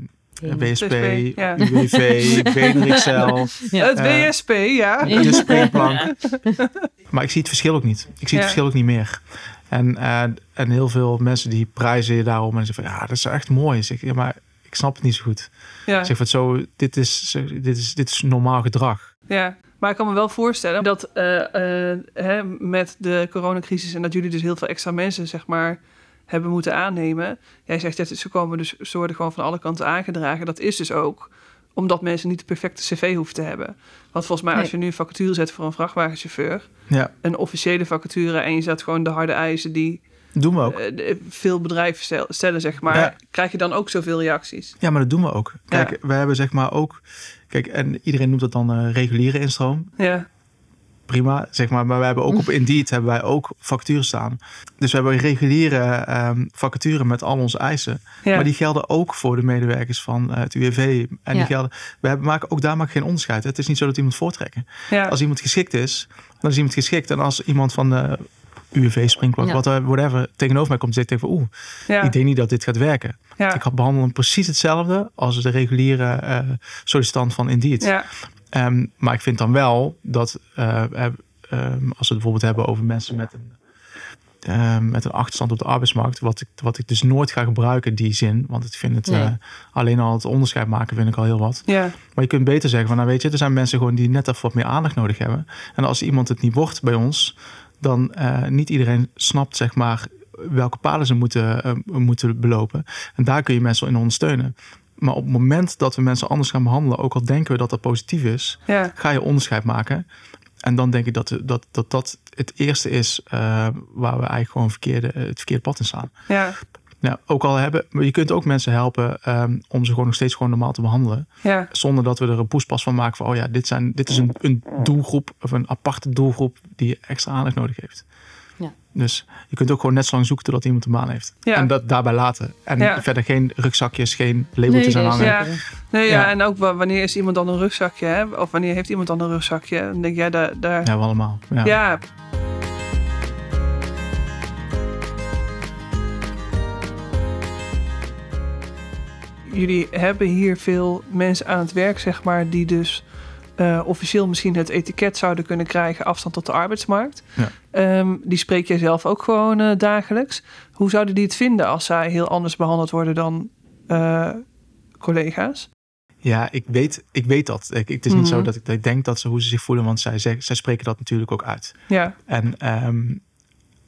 WSP, 0.59 0.93
ja. 1.37 1.59
UWV. 1.59 2.43
Ja. 3.71 3.87
Het 3.87 3.99
Eh, 3.99 4.27
WSP, 4.29 4.49
ja. 4.77 5.05
De 5.05 5.33
springplank. 5.33 6.15
Maar 7.11 7.23
ik 7.23 7.31
zie 7.31 7.41
het 7.41 7.49
verschil 7.49 7.75
ook 7.75 7.85
niet. 7.85 8.09
Ik 8.19 8.29
zie 8.29 8.39
Ja. 8.39 8.45
het 8.45 8.53
verschil 8.53 8.65
ook 8.67 8.73
niet 8.75 8.85
meer. 8.85 9.21
En, 9.69 9.97
eh, 9.97 10.23
en 10.53 10.71
heel 10.71 10.89
veel 10.89 11.17
mensen 11.17 11.51
die 11.51 11.67
prijzen 11.67 12.15
je 12.15 12.23
daarom. 12.23 12.59
En 12.59 12.67
zeggen 12.67 12.85
van 12.85 12.93
ja, 12.93 13.01
dat 13.01 13.17
is 13.17 13.25
echt 13.25 13.51
mooi. 13.51 13.83
Zeg, 13.83 14.01
ja, 14.01 14.15
maar 14.15 14.37
ik 14.63 14.75
snap 14.75 14.95
het 14.95 15.05
niet 15.05 15.15
zo 15.15 15.23
goed. 15.23 15.51
Ja, 15.87 16.05
zeg 16.05 16.17
van 16.17 16.27
zo, 16.27 16.63
dit 16.77 16.97
is, 16.97 17.37
dit 17.53 17.77
is, 17.77 17.95
dit 17.95 18.09
is 18.09 18.23
normaal 18.23 18.63
gedrag. 18.63 19.15
ja. 19.27 19.57
Maar 19.79 19.91
ik 19.91 19.97
kan 19.97 20.07
me 20.07 20.15
wel 20.15 20.29
voorstellen 20.29 20.83
dat 20.83 21.03
eh, 21.13 21.93
eh, 21.93 21.99
hè, 22.15 22.45
met 22.45 22.97
de 22.99 23.29
coronacrisis 23.31 23.95
en 23.95 24.03
dat 24.03 24.13
jullie 24.13 24.31
dus 24.31 24.43
heel 24.43 24.57
veel 24.57 24.69
extra 24.69 24.91
mensen, 24.91 25.29
zeg 25.29 25.47
maar, 25.47 25.81
hebben 26.25 26.51
moeten 26.51 26.75
aannemen. 26.75 27.39
Jij 27.65 27.79
zegt, 27.79 27.97
ja, 27.97 28.05
ze 28.05 28.29
komen 28.29 28.59
dus, 28.59 28.77
ze 28.77 28.99
worden 28.99 29.17
gewoon 29.17 29.33
van 29.33 29.45
alle 29.45 29.59
kanten 29.59 29.87
aangedragen. 29.87 30.47
Dat 30.47 30.59
is 30.59 30.77
dus 30.77 30.93
ook 30.93 31.31
omdat 31.77 32.03
mensen 32.03 32.29
niet 32.29 32.39
de 32.39 32.45
perfecte 32.45 32.95
cv 32.95 33.15
hoeven 33.15 33.35
te 33.35 33.43
hebben. 33.43 33.77
Want 34.13 34.27
volgens 34.27 34.49
mij, 34.49 34.57
als 34.61 34.71
je 34.71 34.77
nu 34.77 34.87
een 34.87 34.93
vacature 34.93 35.35
zet 35.35 35.51
voor 35.53 35.65
een 35.65 35.73
vrachtwagenchauffeur, 35.73 36.69
Ja, 36.87 37.11
een 37.21 37.37
officiële 37.37 37.87
vacature 37.87 38.39
en 38.39 38.55
je 38.55 38.61
zet 38.63 38.83
gewoon 38.83 39.03
de 39.03 39.11
harde 39.11 39.33
eisen 39.33 39.73
die 39.73 40.01
doen 40.33 40.55
we 40.55 40.61
ook. 40.61 40.79
eh, 40.79 41.15
veel 41.29 41.61
bedrijven 41.61 42.05
stel- 42.05 42.27
stellen, 42.29 42.61
zeg 42.61 42.81
maar, 42.81 42.97
Ja. 42.99 43.15
krijg 43.31 43.53
je 43.53 43.59
dan 43.59 43.73
ook 43.73 43.89
zoveel 43.91 44.21
reacties. 44.23 44.77
Ja, 44.79 44.91
maar 44.91 45.01
dat 45.01 45.11
doen 45.11 45.23
we 45.23 45.33
ook. 45.33 45.53
Kijk, 45.69 45.91
Ja. 45.91 45.97
we 46.09 46.13
hebben 46.15 46.37
zeg 46.37 46.53
maar 46.53 46.73
ook... 46.73 47.01
Kijk, 47.49 47.67
en 47.67 47.99
iedereen 48.03 48.29
noemt 48.29 48.41
dat 48.41 48.53
dan 48.53 48.73
eh, 48.73 48.93
reguliere 48.93 49.39
instroom. 49.39 49.91
Ja, 49.97 50.29
Prima, 51.07 51.49
zeg 51.51 51.69
maar. 51.69 51.87
Maar 51.87 51.99
we 51.99 52.05
hebben 52.05 52.25
ook 52.25 52.37
op 52.39 52.51
Indeed 52.51 52.91
hebben 52.91 53.11
wij 53.11 53.23
ook 53.23 53.51
vacatures 53.59 54.07
staan. 54.07 54.39
Dus 54.79 54.91
we 54.93 54.97
hebben 54.99 55.17
reguliere 55.17 55.85
vacature 56.53 57.05
met 57.05 57.23
al 57.23 57.39
onze 57.39 57.59
eisen. 57.59 58.01
ja, 58.25 58.35
Maar 58.35 58.45
die 58.45 58.55
gelden 58.55 58.89
ook 58.89 59.15
voor 59.15 59.37
de 59.37 59.43
medewerkers 59.43 60.03
van 60.03 60.31
eh, 60.35 60.37
het 60.41 60.55
UWV. 60.55 61.07
En 61.23 61.33
Ja. 61.35 61.39
die 61.39 61.47
gelden... 61.47 61.71
We 62.01 62.09
hebben, 62.09 62.27
maken 62.27 62.51
ook 62.51 62.61
daar 62.61 62.77
maken 62.77 62.93
geen 62.93 63.03
onderscheid. 63.05 63.45
Het 63.45 63.59
is 63.59 63.67
niet 63.67 63.79
zo 63.79 63.87
dat 63.87 63.97
iemand 63.97 64.15
voortrekken. 64.15 64.67
ja, 64.91 65.09
Als 65.09 65.21
iemand 65.21 65.41
geschikt 65.41 65.75
is, 65.75 66.09
dan 66.41 66.51
is 66.51 66.57
iemand 66.57 66.75
geschikt. 66.75 67.11
En 67.11 67.19
als 67.21 67.41
iemand 67.43 67.73
van 67.73 67.91
de 67.91 68.19
UWV, 68.73 69.09
Ja. 69.47 69.53
wat 69.53 69.65
whatever, 69.65 70.29
tegenover 70.37 70.69
mij 70.69 70.79
komt 70.79 70.95
ik 70.95 71.19
van 71.19 71.29
oeh, 71.29 71.43
ja, 71.87 72.03
ik 72.03 72.13
denk 72.13 72.25
niet 72.25 72.37
dat 72.37 72.49
dit 72.49 72.65
gaat 72.65 72.77
werken. 72.77 73.17
ja, 73.37 73.55
Ik 73.55 73.63
had 73.63 73.75
behandel 73.75 74.03
hem 74.03 74.13
precies 74.13 74.47
hetzelfde 74.47 75.11
als 75.15 75.43
de 75.43 75.51
reguliere 75.51 76.13
eh, 76.13 76.39
sollicitant 76.85 77.35
van 77.35 77.49
Indeed. 77.51 77.83
Ehm, 78.57 78.87
maar 78.97 79.15
ik 79.15 79.21
vind 79.21 79.39
dan 79.39 79.53
wel 79.53 79.99
dat 80.03 80.41
eh, 80.55 80.83
eh, 80.93 81.13
ehm, 81.51 81.89
als 81.89 82.09
we 82.09 82.15
het 82.15 82.23
bijvoorbeeld 82.23 82.43
hebben 82.43 82.67
over 82.67 82.85
mensen 82.85 83.17
met 83.17 83.33
een, 83.33 83.53
ehm, 84.41 84.89
met 84.89 85.05
een 85.05 85.11
achterstand 85.11 85.53
op 85.53 85.59
de 85.59 85.65
arbeidsmarkt, 85.65 86.19
wat 86.19 86.41
ik, 86.41 86.49
wat 86.63 86.79
ik 86.79 86.89
dus 86.89 87.03
nooit 87.03 87.31
ga 87.33 87.45
gebruiken, 87.45 87.95
die 87.95 88.13
zin. 88.13 88.45
Want 88.49 88.65
ik 88.65 88.73
vind 88.73 88.95
het 88.97 89.07
Nee. 89.07 89.23
eh, 89.23 89.31
alleen 89.73 90.01
al 90.01 90.13
het 90.13 90.25
onderscheid 90.25 90.67
maken, 90.67 90.97
vind 90.97 91.09
ik 91.09 91.17
al 91.17 91.25
heel 91.25 91.39
wat. 91.39 91.63
ja, 91.67 91.81
Maar 92.15 92.25
je 92.25 92.27
kunt 92.27 92.45
beter 92.45 92.69
zeggen 92.69 92.89
van, 92.89 92.97
nou 92.97 93.09
weet 93.09 93.23
je, 93.23 93.31
er 93.31 93.39
zijn 93.39 93.53
mensen 93.53 93.79
gewoon 93.79 93.95
die 93.95 94.09
net 94.09 94.29
even 94.29 94.43
wat 94.43 94.55
meer 94.55 94.65
aandacht 94.65 94.95
nodig 94.95 95.19
hebben. 95.19 95.47
En 95.75 95.85
als 95.85 96.03
iemand 96.03 96.29
het 96.29 96.41
niet 96.41 96.55
wordt 96.55 96.83
bij 96.83 96.95
ons, 96.95 97.37
dan 97.81 98.15
niet 98.49 98.71
iedereen 98.71 99.11
snapt, 99.15 99.57
zeg 99.57 99.75
maar, 99.75 100.07
welke 100.51 100.77
paden 100.79 101.07
ze 101.07 101.15
moeten, 101.15 101.83
moeten 101.85 102.41
belopen. 102.41 102.85
En 103.15 103.25
daar 103.25 103.43
kun 103.43 103.55
je 103.55 103.61
mensen 103.61 103.89
in 103.89 103.97
ondersteunen. 103.97 104.57
Maar 104.97 105.15
op 105.15 105.23
het 105.23 105.33
moment 105.33 105.79
dat 105.79 105.97
we 105.97 106.03
mensen 106.03 106.29
anders 106.29 106.51
gaan 106.51 106.63
behandelen, 106.63 106.99
ook 106.99 107.15
al 107.15 107.25
denken 107.25 107.53
we 107.53 107.59
dat 107.59 107.71
dat 107.71 107.81
positief 107.81 108.25
is, 108.25 108.59
ja, 108.67 108.93
ga 108.95 109.11
je 109.11 109.21
onderscheid 109.21 109.65
maken. 109.65 110.07
En 110.61 110.75
dan 110.75 110.91
denk 110.91 111.07
ik 111.07 111.15
dat 111.15 111.39
dat, 111.43 111.67
dat, 111.71 111.91
dat 111.91 112.19
het 112.35 112.53
eerste 112.57 112.91
is 112.91 113.21
eh, 113.25 113.41
waar 113.95 114.19
we 114.19 114.27
eigenlijk 114.27 114.51
gewoon 114.51 114.71
verkeerde, 114.71 115.07
het 115.07 115.37
verkeerde 115.37 115.63
pad 115.63 115.79
in 115.79 115.85
staan. 115.85 116.11
ja, 116.29 116.53
Nou, 117.01 117.17
ook 117.27 117.45
al 117.45 117.57
hebben, 117.57 117.85
maar 117.91 118.05
je 118.05 118.11
kunt 118.11 118.31
ook 118.31 118.45
mensen 118.45 118.73
helpen 118.73 119.23
ehm, 119.23 119.59
om 119.69 119.85
ze 119.85 119.91
gewoon 119.91 120.07
nog 120.07 120.15
steeds 120.15 120.35
gewoon 120.35 120.51
normaal 120.51 120.73
te 120.73 120.81
behandelen. 120.81 121.29
ja, 121.43 121.69
Zonder 121.73 122.05
dat 122.05 122.19
we 122.19 122.27
er 122.27 122.39
een 122.39 122.47
poespas 122.47 122.83
van 122.83 122.95
maken 122.95 123.17
van, 123.17 123.27
oh 123.27 123.37
ja, 123.37 123.49
dit, 123.49 123.67
zijn, 123.67 123.93
dit 123.95 124.09
is 124.09 124.17
een, 124.17 124.31
een 124.41 124.65
doelgroep 124.83 125.31
of 125.41 125.51
een 125.51 125.69
aparte 125.71 126.11
doelgroep 126.11 126.59
die 126.77 126.99
extra 127.01 127.33
aandacht 127.33 127.57
nodig 127.57 127.77
heeft. 127.81 128.05
Ja. 128.57 128.73
Dus 128.93 129.27
je 129.49 129.57
kunt 129.57 129.71
ook 129.71 129.81
gewoon 129.81 129.95
net 129.95 130.07
zo 130.07 130.15
lang 130.15 130.27
zoeken 130.27 130.45
totdat 130.45 130.65
iemand 130.65 130.85
een 130.85 130.93
baan 130.93 131.11
heeft. 131.11 131.35
Ja. 131.41 131.55
En 131.55 131.67
dat 131.67 131.89
daarbij 131.89 132.13
laten. 132.13 132.53
En 132.65 132.79
Ja. 132.79 133.03
verder 133.03 133.25
geen 133.25 133.53
rugzakjes, 133.57 134.15
geen 134.15 134.47
labeltjes 134.55 134.97
aan 134.97 135.05
hangen. 135.05 135.25
Ja. 135.25 135.45
Nee, 135.91 136.09
ja, 136.09 136.31
en 136.31 136.43
ook 136.43 136.59
wa- 136.59 136.75
wanneer 136.75 137.03
is 137.03 137.17
iemand 137.17 137.35
dan 137.35 137.49
een 137.49 137.59
rugzakje, 137.59 138.07
hè? 138.07 138.25
Of 138.25 138.51
wanneer 138.51 138.75
heeft 138.75 138.89
iemand 138.89 139.09
dan 139.09 139.21
een 139.21 139.29
rugzakje? 139.29 139.81
Dan 139.81 140.03
denk 140.03 140.17
jij, 140.17 140.31
daar... 140.31 140.53
daar... 140.61 140.87
Ja, 140.87 140.97
we 140.99 141.03
allemaal. 141.05 141.39
Ja. 141.55 141.65
ja. 141.65 141.99
Jullie 149.53 149.87
hebben 149.91 150.27
hier 150.27 150.57
veel 150.57 151.03
mensen 151.09 151.47
aan 151.47 151.59
het 151.59 151.73
werk, 151.73 151.99
zeg 151.99 152.23
maar, 152.23 152.49
die 152.49 152.67
dus 152.67 153.05
eh, 153.57 153.83
officieel 153.85 154.27
misschien 154.29 154.57
het 154.57 154.69
etiket 154.69 155.17
zouden 155.17 155.47
kunnen 155.47 155.67
krijgen 155.67 156.05
afstand 156.05 156.35
tot 156.35 156.47
de 156.47 156.53
arbeidsmarkt. 156.53 157.23
Ja. 157.35 157.51
Ehm, 157.71 158.17
die 158.25 158.39
spreek 158.39 158.67
jij 158.69 158.79
zelf 158.79 159.07
ook 159.07 159.23
gewoon 159.23 159.61
eh, 159.61 159.77
dagelijks. 159.77 160.43
Hoe 160.73 160.91
zouden 160.91 161.15
die 161.15 161.25
het 161.25 161.35
vinden 161.37 161.67
als 161.67 161.85
zij 161.85 162.11
heel 162.11 162.29
anders 162.29 162.57
behandeld 162.57 162.91
worden 162.91 163.15
dan 163.15 163.49
eh, 163.87 164.31
collega's? 164.99 165.69
Ja, 166.19 166.49
ik 166.53 166.65
weet, 166.67 167.05
ik 167.13 167.25
weet 167.27 167.47
dat. 167.47 167.71
Ik, 167.75 167.89
het 167.89 168.07
is 168.07 168.13
niet 168.13 168.21
Mhm. 168.23 168.31
zo 168.31 168.43
dat 168.43 168.55
ik, 168.57 168.65
dat 168.65 168.75
ik 168.75 168.83
denk 168.83 169.05
dat 169.05 169.21
ze 169.21 169.29
hoe 169.29 169.43
ze 169.43 169.49
zich 169.49 169.63
voelen, 169.63 169.85
want 169.85 170.01
zij, 170.01 170.19
zeg- 170.19 170.43
zij 170.43 170.57
spreken 170.57 170.85
dat 170.85 170.99
natuurlijk 170.99 171.33
ook 171.33 171.45
uit. 171.45 171.75
Ja, 171.89 172.15
En 172.25 172.57
ehm, 172.57 173.15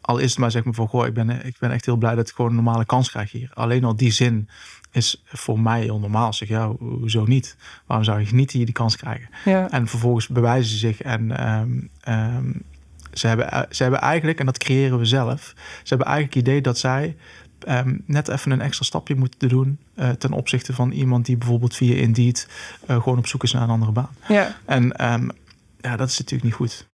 al 0.00 0.18
is 0.18 0.30
het 0.30 0.38
maar 0.38 0.50
zeg 0.50 0.64
maar 0.64 0.74
van, 0.74 0.88
goh, 0.88 1.06
ik 1.06 1.14
ben, 1.14 1.30
ik 1.46 1.56
ben 1.58 1.70
echt 1.70 1.84
heel 1.86 1.96
blij 1.96 2.14
dat 2.14 2.28
ik 2.28 2.34
gewoon 2.34 2.50
een 2.50 2.56
normale 2.56 2.84
kans 2.84 3.10
krijg 3.10 3.32
hier. 3.32 3.50
Alleen 3.54 3.84
al 3.84 3.96
die 3.96 4.10
zin 4.12 4.48
is 4.92 5.22
voor 5.24 5.60
mij 5.60 5.80
heel 5.82 5.98
normaal. 5.98 6.32
Zeg, 6.32 6.48
ja, 6.48 6.66
ho- 6.66 6.76
hoezo 6.78 7.24
niet? 7.24 7.56
Waarom 7.86 8.04
zou 8.06 8.20
je 8.20 8.34
niet 8.34 8.50
hier 8.50 8.64
die 8.64 8.74
kans 8.74 8.96
krijgen? 8.96 9.28
ja, 9.44 9.70
En 9.70 9.86
vervolgens 9.86 10.28
bewijzen 10.28 10.70
ze 10.70 10.76
zich 10.78 11.02
en 11.02 11.36
ehm, 11.38 11.80
ehm, 12.00 12.52
ze, 13.12 13.26
hebben, 13.26 13.50
eh, 13.50 13.62
ze 13.70 13.82
hebben 13.82 14.00
eigenlijk, 14.00 14.38
en 14.40 14.46
dat 14.46 14.58
creëren 14.58 14.98
we 14.98 15.04
zelf, 15.04 15.54
ze 15.56 15.88
hebben 15.88 16.06
eigenlijk 16.06 16.36
het 16.36 16.46
idee 16.46 16.60
dat 16.60 16.78
zij 16.78 17.16
ehm, 17.58 17.96
net 18.06 18.28
even 18.28 18.50
een 18.50 18.60
extra 18.60 18.84
stapje 18.84 19.14
moeten 19.14 19.48
doen 19.48 19.78
eh, 19.94 20.10
ten 20.10 20.32
opzichte 20.32 20.72
van 20.74 20.90
iemand 20.90 21.26
die 21.26 21.36
bijvoorbeeld 21.36 21.76
via 21.76 21.94
Indeed 21.94 22.48
eh, 22.86 23.02
gewoon 23.02 23.18
op 23.18 23.26
zoek 23.26 23.42
is 23.42 23.52
naar 23.52 23.62
een 23.62 23.68
andere 23.70 23.92
baan. 23.92 24.10
ja. 24.28 24.56
En 24.64 24.92
ja, 25.80 25.96
dat 25.96 26.08
is 26.08 26.18
natuurlijk 26.18 26.44
niet 26.44 26.54
goed. 26.54 26.86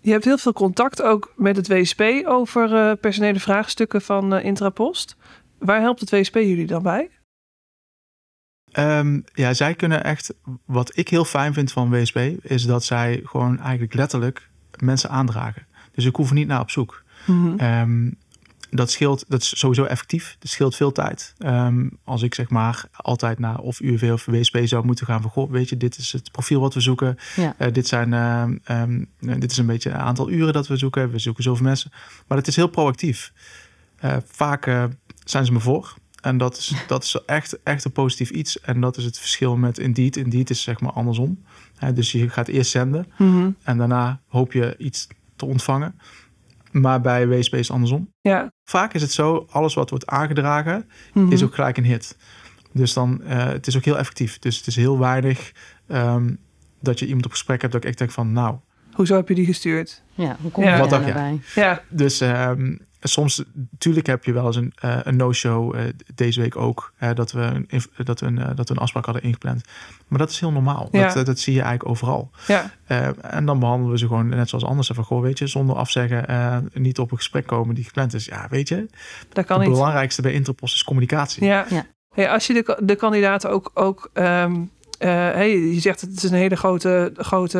Je 0.00 0.10
hebt 0.10 0.24
heel 0.24 0.38
veel 0.38 0.52
contact 0.52 1.02
ook 1.02 1.32
met 1.36 1.56
het 1.56 1.68
WSP 1.68 2.02
over 2.24 2.96
personele 2.96 3.40
vraagstukken 3.40 4.02
van 4.02 4.38
Intrapost. 4.40 5.16
Waar 5.58 5.80
helpt 5.80 6.00
het 6.00 6.10
WSP 6.10 6.34
jullie 6.34 6.66
dan 6.66 6.82
bij? 6.82 7.10
Ehm, 8.72 9.20
ja, 9.34 9.54
zij 9.54 9.74
kunnen 9.74 10.04
echt. 10.04 10.34
Wat 10.64 10.96
ik 10.96 11.08
heel 11.08 11.24
fijn 11.24 11.52
vind 11.52 11.72
van 11.72 11.90
WSP 11.90 12.18
is 12.42 12.64
dat 12.64 12.84
zij 12.84 13.20
gewoon 13.24 13.60
eigenlijk 13.60 13.94
letterlijk 13.94 14.48
mensen 14.78 15.10
aandragen. 15.10 15.66
Dus 15.94 16.04
ik 16.04 16.16
hoef 16.16 16.28
er 16.28 16.34
niet 16.34 16.46
naar 16.46 16.60
op 16.60 16.70
zoek. 16.70 17.02
Mhm. 17.26 17.58
Ehm, 17.58 18.10
dat 18.70 18.90
scheelt, 18.90 19.24
dat 19.28 19.42
is 19.42 19.58
sowieso 19.58 19.84
effectief. 19.84 20.36
Dat 20.38 20.50
scheelt 20.50 20.76
veel 20.76 20.92
tijd. 20.92 21.34
Ehm, 21.38 21.88
als 22.04 22.22
ik 22.22 22.34
zeg 22.34 22.50
maar 22.50 22.84
altijd 22.92 23.38
naar 23.38 23.58
of 23.58 23.80
UWV 23.80 24.10
of 24.12 24.24
WSP 24.24 24.58
zou 24.62 24.84
moeten 24.84 25.06
gaan 25.06 25.22
van, 25.22 25.30
goh, 25.30 25.50
weet 25.50 25.68
je, 25.68 25.76
dit 25.76 25.98
is 25.98 26.12
het 26.12 26.30
profiel 26.30 26.60
wat 26.60 26.74
we 26.74 26.80
zoeken. 26.80 27.16
Ja. 27.36 27.54
Eh, 27.58 27.72
dit 27.72 27.86
zijn, 27.86 28.12
ehm, 28.64 29.04
dit 29.18 29.50
is 29.50 29.56
een 29.56 29.66
beetje 29.66 29.90
het 29.90 29.98
aantal 29.98 30.30
uren 30.30 30.52
dat 30.52 30.66
we 30.66 30.76
zoeken. 30.76 31.10
We 31.10 31.18
zoeken 31.18 31.42
zoveel 31.42 31.64
mensen. 31.64 31.90
Maar 32.26 32.38
het 32.38 32.46
is 32.46 32.56
heel 32.56 32.68
proactief. 32.68 33.32
Eh, 33.96 34.16
vaak 34.26 34.66
eh, 34.66 34.84
zijn 35.24 35.44
ze 35.44 35.52
me 35.52 35.60
voor. 35.60 35.94
En 36.20 36.38
dat 36.38 36.56
is, 36.56 36.72
dat 36.86 37.04
is 37.04 37.22
echt, 37.26 37.62
echt 37.62 37.84
een 37.84 37.92
positief 37.92 38.30
iets. 38.30 38.60
En 38.60 38.80
dat 38.80 38.96
is 38.96 39.04
het 39.04 39.18
verschil 39.18 39.56
met 39.56 39.78
Indeed. 39.78 40.16
Indeed 40.16 40.50
is 40.50 40.62
zeg 40.62 40.80
maar 40.80 40.92
andersom. 40.92 41.44
Hè, 41.76 41.92
dus 41.92 42.12
je 42.12 42.28
gaat 42.28 42.48
eerst 42.48 42.70
zenden. 42.70 43.06
En 43.62 43.78
daarna 43.78 44.20
hoop 44.28 44.52
je 44.52 44.74
iets 44.78 45.06
te 45.36 45.44
ontvangen. 45.46 45.98
Maar 46.70 47.00
bij 47.00 47.28
WSP 47.28 47.54
is 47.54 47.70
andersom. 47.70 48.12
Ja, 48.20 48.52
vaak 48.64 48.94
is 48.94 49.02
het 49.02 49.12
zo, 49.12 49.46
alles 49.50 49.74
wat 49.74 49.90
wordt 49.90 50.06
aangedragen, 50.06 50.88
Mhm. 51.14 51.32
is 51.32 51.42
ook 51.42 51.54
gelijk 51.54 51.76
een 51.76 51.84
hit. 51.84 52.16
Dus 52.72 52.92
dan, 52.92 53.22
eh, 53.22 53.44
het 53.46 53.66
is 53.66 53.76
ook 53.76 53.84
heel 53.84 53.98
effectief. 53.98 54.38
Dus 54.38 54.56
het 54.56 54.66
is 54.66 54.76
heel 54.76 54.98
weinig 54.98 55.52
ehm, 55.86 56.34
dat 56.80 56.98
je 56.98 57.06
iemand 57.06 57.24
op 57.24 57.30
gesprek 57.30 57.60
hebt 57.60 57.72
dat 57.72 57.82
ik 57.82 57.88
echt 57.88 57.98
denk 57.98 58.10
van, 58.10 58.32
nou, 58.32 58.56
Hoezo 58.92 59.16
heb 59.16 59.28
je 59.28 59.34
die 59.34 59.44
gestuurd? 59.46 60.02
Ja, 60.14 60.36
hoe 60.40 60.50
kom 60.50 60.64
Ja. 60.64 60.72
je 60.74 60.80
Wat 60.80 60.90
daar 60.90 61.00
dacht 61.02 61.14
nou 61.14 61.40
bij? 61.54 61.62
Ja, 61.62 61.82
Dus 61.88 62.20
ehm, 62.20 62.76
soms, 63.00 63.42
natuurlijk 63.70 64.06
heb 64.06 64.24
je 64.24 64.32
wel 64.32 64.46
eens 64.46 64.56
een, 64.56 64.72
eh, 64.80 64.98
een 65.02 65.16
no-show. 65.16 65.74
eh, 65.74 65.82
deze 66.14 66.40
week 66.40 66.56
ook. 66.56 66.92
hè, 66.96 67.14
dat, 67.14 67.32
we 67.32 67.40
een, 67.40 67.82
dat, 68.04 68.20
we 68.20 68.26
een, 68.26 68.38
eh, 68.38 68.56
dat 68.56 68.68
we 68.68 68.74
een 68.74 68.80
afspraak 68.80 69.04
hadden 69.04 69.22
ingepland. 69.22 69.62
Maar 70.08 70.18
dat 70.18 70.30
is 70.30 70.40
heel 70.40 70.52
normaal. 70.52 70.88
Ja. 70.92 71.14
Dat, 71.14 71.26
dat 71.26 71.38
zie 71.38 71.52
je 71.54 71.60
eigenlijk 71.60 71.90
overal. 71.90 72.30
ja, 72.46 72.70
Eh, 72.86 73.08
en 73.34 73.46
dan 73.46 73.58
behandelen 73.58 73.92
we 73.92 73.98
ze 73.98 74.06
gewoon 74.06 74.28
net 74.28 74.48
zoals 74.48 74.64
anders. 74.64 74.90
Van, 74.94 75.04
goh, 75.04 75.20
weet 75.22 75.38
je, 75.38 75.46
zonder 75.46 75.76
afzeggen, 75.76 76.28
eh, 76.28 76.56
niet 76.72 76.98
op 76.98 77.10
een 77.10 77.16
gesprek 77.16 77.46
komen 77.46 77.74
die 77.74 77.84
gepland 77.84 78.14
is. 78.14 78.24
Ja, 78.24 78.46
weet 78.50 78.68
je, 78.68 78.86
dat 79.32 79.44
kan 79.44 79.58
het 79.58 79.66
niet. 79.68 79.76
belangrijkste 79.76 80.22
bij 80.22 80.32
Interpost 80.32 80.74
is 80.74 80.84
communicatie. 80.84 81.44
Ja. 81.44 81.66
Ja. 81.70 81.86
Hey, 82.14 82.30
als 82.30 82.46
je 82.46 82.52
de, 82.52 82.78
de 82.84 82.96
kandidaten 82.96 83.50
ook, 83.50 83.70
ook 83.74 84.10
ehm, 84.12 84.62
eh, 85.00 85.08
hey, 85.08 85.58
je 85.58 85.80
zegt 85.80 86.00
het 86.00 86.16
is 86.16 86.22
een 86.30 86.36
hele 86.36 86.56
grote, 86.56 87.12
grote 87.16 87.58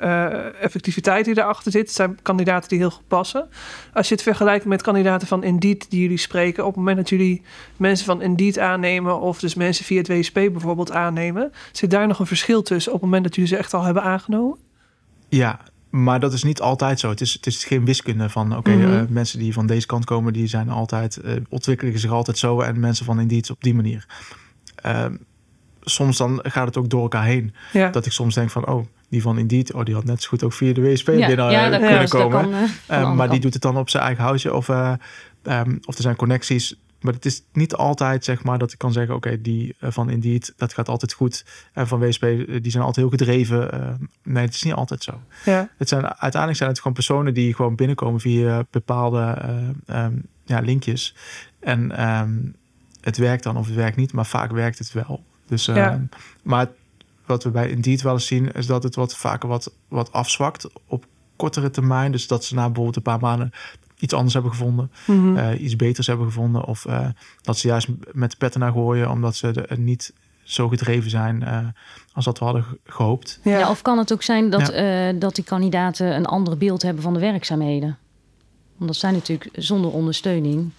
eh, 0.00 0.62
effectiviteit 0.62 1.24
die 1.24 1.38
erachter 1.38 1.72
zit. 1.72 1.86
Het 1.86 1.94
zijn 1.96 2.18
kandidaten 2.22 2.68
die 2.68 2.78
heel 2.78 2.90
goed 2.90 3.08
passen. 3.08 3.48
Als 3.92 4.08
je 4.08 4.14
het 4.14 4.22
vergelijkt 4.22 4.64
met 4.64 4.82
kandidaten 4.82 5.28
van 5.28 5.44
Indeed 5.44 5.90
die 5.90 6.00
jullie 6.00 6.16
spreken, 6.18 6.62
op 6.62 6.68
het 6.68 6.78
moment 6.78 6.96
dat 6.96 7.08
jullie 7.08 7.42
mensen 7.76 8.06
van 8.06 8.22
Indeed 8.22 8.58
aannemen 8.58 9.20
of 9.20 9.40
dus 9.40 9.54
mensen 9.54 9.84
via 9.84 9.98
het 9.98 10.08
WSP 10.08 10.34
bijvoorbeeld 10.34 10.92
aannemen, 10.92 11.52
zit 11.72 11.90
daar 11.90 12.06
nog 12.06 12.18
een 12.18 12.26
verschil 12.26 12.62
tussen 12.62 12.92
op 12.92 13.00
het 13.00 13.06
moment 13.06 13.24
dat 13.24 13.34
jullie 13.34 13.50
ze 13.50 13.56
echt 13.56 13.74
al 13.74 13.82
hebben 13.82 14.02
aangenomen? 14.02 14.58
Ja, 15.28 15.60
maar 15.90 16.20
dat 16.20 16.32
is 16.32 16.42
niet 16.42 16.60
altijd 16.60 17.00
zo. 17.00 17.08
Het 17.08 17.20
is, 17.20 17.32
het 17.32 17.46
is 17.46 17.64
geen 17.64 17.84
wiskunde 17.84 18.28
van, 18.28 18.56
oké, 18.56 18.70
Mhm. 18.76 18.92
eh, 18.92 19.02
mensen 19.08 19.38
die 19.38 19.52
van 19.52 19.66
deze 19.66 19.86
kant 19.86 20.04
komen, 20.04 20.32
die 20.32 20.46
zijn 20.46 20.68
altijd, 20.70 21.16
eh, 21.16 21.34
ontwikkelen 21.48 21.98
zich 21.98 22.10
altijd 22.10 22.38
zo. 22.38 22.60
En 22.60 22.80
mensen 22.80 23.04
van 23.04 23.20
Indeed 23.20 23.50
op 23.50 23.62
die 23.62 23.74
manier. 23.74 24.06
Ehm, 24.74 25.16
soms 25.90 26.16
dan 26.16 26.40
gaat 26.42 26.66
het 26.66 26.76
ook 26.76 26.90
door 26.90 27.02
elkaar 27.02 27.24
heen. 27.24 27.54
Ja, 27.72 27.88
Dat 27.88 28.06
ik 28.06 28.12
soms 28.12 28.34
denk 28.34 28.50
van, 28.50 28.66
oh, 28.66 28.84
die 29.08 29.22
van 29.22 29.38
Indeed, 29.38 29.72
oh, 29.72 29.84
die 29.84 29.94
had 29.94 30.04
net 30.04 30.22
zo 30.22 30.28
goed 30.28 30.44
ook 30.44 30.52
via 30.52 30.72
de 30.72 30.80
WSP 30.80 31.08
Ja, 31.08 31.26
binnen 31.26 31.50
ja, 31.50 31.64
eh, 31.64 31.70
dat 31.70 31.80
kunnen 31.80 32.08
komen. 32.08 32.50
kan, 32.50 32.52
eh, 32.54 32.62
Eh, 32.62 32.96
andere 32.96 33.14
maar 33.14 33.30
die 33.30 33.40
doet 33.40 33.52
het 33.52 33.62
dan 33.62 33.76
op 33.76 33.88
zijn 33.90 34.02
eigen 34.02 34.24
houtje. 34.24 34.54
Of, 34.54 34.68
eh, 34.68 34.92
ehm, 35.42 35.76
of 35.84 35.96
er 35.96 36.02
zijn 36.02 36.16
connecties. 36.16 36.80
Maar 37.00 37.12
het 37.12 37.24
is 37.24 37.42
niet 37.52 37.74
altijd, 37.74 38.24
zeg 38.24 38.42
maar, 38.42 38.58
dat 38.58 38.72
ik 38.72 38.78
kan 38.78 38.92
zeggen... 38.92 39.14
oké, 39.14 39.40
die 39.40 39.76
van 39.80 40.10
Indeed, 40.10 40.52
dat 40.56 40.74
gaat 40.74 40.88
altijd 40.88 41.12
goed. 41.12 41.44
En 41.72 41.86
van 41.88 41.98
WSP, 41.98 42.20
die 42.46 42.70
zijn 42.70 42.84
altijd 42.84 42.96
heel 42.96 43.08
gedreven. 43.18 43.68
Nee, 44.22 44.44
het 44.44 44.54
is 44.54 44.62
niet 44.62 44.74
altijd 44.74 45.02
zo. 45.02 45.20
ja, 45.44 45.68
Het 45.76 45.88
zijn, 45.88 46.06
uiteindelijk 46.06 46.56
zijn 46.56 46.70
het 46.70 46.78
gewoon 46.78 46.92
personen 46.92 47.34
die 47.34 47.54
gewoon 47.54 47.74
binnenkomen... 47.74 48.20
via 48.20 48.64
bepaalde 48.70 49.20
eh, 49.20 50.04
ehm, 50.04 50.14
ja, 50.44 50.60
linkjes. 50.60 51.14
En 51.60 51.96
ehm, 51.96 52.38
het 53.00 53.16
werkt 53.16 53.42
dan 53.42 53.56
of 53.56 53.66
het 53.66 53.74
werkt 53.74 53.96
niet. 53.96 54.12
Maar 54.12 54.26
vaak 54.26 54.50
werkt 54.50 54.78
het 54.78 54.92
wel. 54.92 55.24
Dus, 55.50 55.64
Ja. 55.64 55.90
ehm, 55.90 56.02
Maar 56.42 56.68
wat 57.26 57.44
we 57.44 57.50
bij 57.50 57.70
Indeed 57.70 58.02
wel 58.02 58.12
eens 58.12 58.26
zien... 58.26 58.52
is 58.52 58.66
dat 58.66 58.82
het 58.82 58.94
wat 58.94 59.16
vaker 59.16 59.48
wat, 59.48 59.72
wat 59.88 60.12
afzwakt 60.12 60.68
op 60.86 61.04
kortere 61.36 61.70
termijn. 61.70 62.12
Dus 62.12 62.26
dat 62.26 62.44
ze 62.44 62.54
na 62.54 62.64
bijvoorbeeld 62.64 62.96
een 62.96 63.02
paar 63.02 63.20
maanden 63.20 63.50
iets 63.98 64.14
anders 64.14 64.34
hebben 64.34 64.50
gevonden. 64.52 64.90
Mhm. 65.06 65.36
eh, 65.36 65.60
iets 65.62 65.76
beters 65.76 66.06
hebben 66.06 66.26
gevonden. 66.26 66.64
Of 66.64 66.84
eh, 66.86 67.06
dat 67.42 67.58
ze 67.58 67.66
juist 67.68 67.88
met 68.12 68.30
de 68.30 68.36
petten 68.36 68.60
naar 68.60 68.72
gooien... 68.72 69.10
omdat 69.10 69.36
ze 69.36 69.48
er 69.68 69.78
niet 69.78 70.12
zo 70.42 70.68
gedreven 70.68 71.10
zijn 71.10 71.42
eh, 71.42 71.58
als 72.12 72.24
dat 72.24 72.38
we 72.38 72.44
hadden 72.44 72.62
ge- 72.62 72.78
gehoopt. 72.84 73.40
ja. 73.44 73.58
Ja, 73.58 73.70
of 73.70 73.82
kan 73.82 73.98
het 73.98 74.12
ook 74.12 74.22
zijn 74.22 74.50
dat, 74.50 74.60
Ja. 74.66 75.08
eh, 75.10 75.20
dat 75.20 75.34
die 75.34 75.44
kandidaten 75.44 76.16
een 76.16 76.26
ander 76.26 76.56
beeld 76.56 76.82
hebben 76.82 77.02
van 77.02 77.12
de 77.14 77.20
werkzaamheden? 77.20 77.98
Want 78.76 78.90
dat 78.92 79.00
zijn 79.00 79.14
natuurlijk 79.14 79.50
zonder 79.52 79.90
ondersteuning 79.90 80.70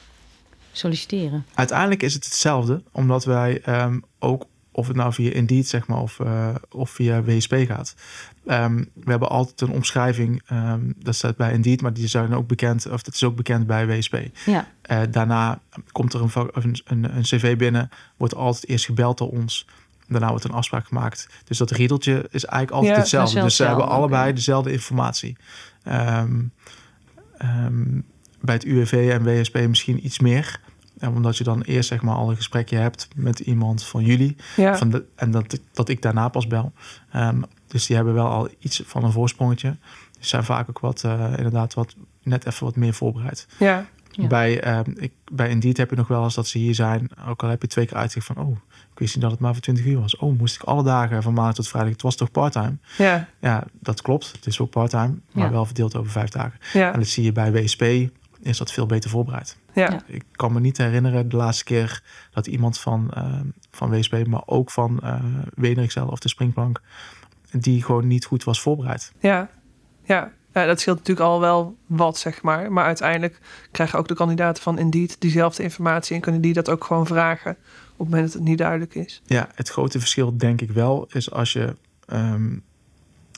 solliciteren. 0.72 1.46
Uiteindelijk 1.54 2.04
is 2.04 2.14
het 2.14 2.26
hetzelfde, 2.26 2.84
omdat 2.92 3.26
wij 3.26 3.62
ehm, 3.62 4.00
ook, 4.20 4.46
of 4.72 4.88
het 4.88 4.96
nou 4.96 5.14
via 5.14 5.32
Indeed 5.32 5.68
zeg 5.68 5.88
maar, 5.88 6.02
of, 6.02 6.20
eh, 6.20 6.48
of 6.70 6.90
via 6.90 7.24
WSP 7.24 7.54
gaat. 7.68 7.96
ehm, 8.46 8.76
we 8.94 9.12
hebben 9.12 9.30
altijd 9.30 9.62
een 9.62 9.70
omschrijving, 9.70 10.42
ehm, 10.46 10.80
dat 10.98 11.16
staat 11.16 11.36
bij 11.38 11.54
Indeed, 11.54 11.82
maar 11.82 11.94
die 11.94 12.08
zijn 12.08 12.34
ook 12.36 12.48
bekend, 12.48 12.86
of 12.90 13.02
dat 13.02 13.14
is 13.14 13.24
ook 13.24 13.36
bekend 13.36 13.68
bij 13.68 13.88
WSP. 13.88 14.18
Ja, 14.46 14.68
Eh, 14.82 15.00
daarna 15.12 15.60
komt 15.92 16.14
er 16.14 16.22
een, 16.22 16.32
een, 16.54 16.82
een, 16.86 17.16
een 17.16 17.22
cv 17.22 17.58
binnen, 17.58 17.90
wordt 18.18 18.36
altijd 18.36 18.68
eerst 18.68 18.86
gebeld 18.86 19.18
door 19.18 19.30
ons. 19.32 19.68
Daarna 20.08 20.30
wordt 20.30 20.44
een 20.44 20.52
afspraak 20.52 20.88
gemaakt. 20.88 21.28
Dus 21.44 21.58
dat 21.58 21.72
riedeltje 21.72 22.28
is 22.32 22.46
eigenlijk 22.46 22.72
altijd 22.72 22.92
Ja, 22.94 23.00
hetzelfde. 23.00 23.42
Dus 23.42 23.56
ze 23.56 23.64
hebben 23.66 23.88
allebei 23.88 24.34
dezelfde 24.34 24.72
informatie. 24.72 25.38
Ehm, 25.84 26.40
bij 28.42 28.56
het 28.56 28.64
UWV 28.64 29.10
en 29.12 29.24
WSP 29.24 29.68
misschien 29.68 30.06
iets 30.06 30.20
meer. 30.20 30.60
Omdat 31.08 31.38
je 31.38 31.44
dan 31.44 31.62
eerst 31.62 31.90
zeg 31.90 32.02
maar 32.02 32.16
al 32.16 32.30
een 32.30 32.36
gesprekje 32.36 32.78
hebt 32.78 33.08
met 33.16 33.40
iemand 33.40 33.84
van 33.84 34.04
jullie. 34.04 34.36
ja. 34.56 34.78
Van 34.78 34.90
de, 34.90 35.06
en 35.16 35.32
dat, 35.32 35.54
ik- 35.54 35.62
dat 35.74 35.90
ik 35.90 36.02
daarna 36.02 36.28
pas 36.30 36.48
bel. 36.48 36.72
Ehm, 37.12 37.42
dus 37.68 37.86
die 37.86 37.96
hebben 37.96 38.14
wel 38.14 38.28
al 38.28 38.50
iets 38.60 38.82
van 38.86 39.04
een 39.04 39.12
voorsprongetje. 39.12 39.78
Dus 40.20 40.30
zijn 40.30 40.44
vaak 40.44 40.70
ook 40.70 40.80
wat, 40.80 41.04
eh, 41.04 41.26
inderdaad, 41.38 41.74
wat, 41.74 41.96
net 42.24 42.46
even 42.46 42.66
wat 42.66 42.76
meer 42.76 42.94
voorbereid. 42.94 43.48
ja. 43.60 43.86
Ja. 44.14 44.28
Bij, 44.28 44.62
ehm, 44.62 44.92
ik, 44.96 45.12
bij 45.32 45.50
Indeed 45.50 45.78
heb 45.78 45.90
je 45.90 45.96
nog 45.96 46.08
wel 46.08 46.24
eens 46.24 46.36
dat 46.36 46.48
ze 46.48 46.58
hier 46.58 46.76
zijn. 46.76 47.10
Ook 47.28 47.44
al 47.44 47.50
heb 47.50 47.62
je 47.62 47.68
twee 47.68 47.86
keer 47.86 47.98
uitzicht 47.98 48.26
van... 48.26 48.38
oh, 48.38 48.58
ik 48.94 49.00
wist 49.00 49.14
niet 49.14 49.24
dat 49.24 49.32
het 49.32 49.40
maar 49.40 49.54
voor 49.54 49.62
20 49.62 49.86
uur 49.86 50.00
was. 50.00 50.16
Oh, 50.18 50.38
moest 50.40 50.56
ik 50.56 50.62
alle 50.64 50.84
dagen 50.84 51.24
van 51.24 51.34
maandag 51.34 51.54
tot 51.56 51.68
vrijdag... 51.68 51.92
het 51.92 52.02
was 52.02 52.16
toch 52.16 52.32
parttime? 52.32 52.78
ja. 52.98 53.28
Ja, 53.40 53.64
dat 53.80 54.02
klopt. 54.02 54.32
Het 54.32 54.46
is 54.46 54.60
ook 54.60 54.70
parttime, 54.70 55.14
maar 55.32 55.46
Ja. 55.46 55.52
wel 55.52 55.66
verdeeld 55.66 55.96
over 55.96 56.12
vijf 56.12 56.30
dagen. 56.30 56.60
ja. 56.74 56.94
En 56.94 57.00
dat 57.00 57.08
zie 57.08 57.24
je 57.24 57.32
bij 57.32 57.52
WSP, 57.52 57.84
is 58.42 58.58
dat 58.58 58.72
veel 58.72 58.86
beter 58.86 59.10
voorbereid. 59.10 59.58
ja. 59.74 60.02
Ik 60.06 60.24
kan 60.32 60.54
me 60.54 60.60
niet 60.60 60.78
herinneren 60.78 61.30
de 61.30 61.36
laatste 61.36 61.64
keer 61.64 62.04
dat 62.32 62.48
iemand 62.48 62.80
van, 62.80 63.12
ehm, 63.14 63.46
van 63.72 63.90
WSP... 63.90 64.28
maar 64.28 64.44
ook 64.46 64.72
van 64.72 65.00
uh, 65.04 66.08
of 66.08 66.20
de 66.20 66.30
Springplank... 66.30 66.82
die 67.52 67.84
gewoon 67.84 68.08
niet 68.08 68.26
goed 68.26 68.44
was 68.44 68.62
voorbereid. 68.62 69.14
Ja, 69.20 69.50
ja. 70.04 70.32
ja, 70.54 70.66
dat 70.66 70.80
scheelt 70.80 70.98
natuurlijk 70.98 71.28
al 71.28 71.40
wel 71.40 71.76
wat, 71.86 72.18
zeg 72.18 72.42
maar. 72.42 72.72
Maar 72.72 72.86
uiteindelijk 72.86 73.40
krijgen 73.72 74.00
ook 74.00 74.08
de 74.08 74.16
kandidaten 74.16 74.64
van 74.64 74.80
Indeed 74.80 75.16
diezelfde 75.20 75.64
informatie... 75.64 76.16
en 76.16 76.22
kunnen 76.22 76.42
die 76.42 76.54
dat 76.54 76.70
ook 76.70 76.84
gewoon 76.84 77.08
vragen 77.08 77.52
op 77.52 77.98
het 77.98 78.10
moment 78.10 78.26
dat 78.26 78.34
het 78.34 78.44
niet 78.44 78.58
duidelijk 78.58 78.96
is. 78.96 79.22
Ja, 79.26 79.50
het 79.56 79.70
grote 79.70 80.00
verschil 80.00 80.38
denk 80.38 80.62
ik 80.62 80.72
wel 80.72 81.08
is 81.12 81.32
als 81.32 81.54
je 81.54 81.76
ehm, 82.06 82.58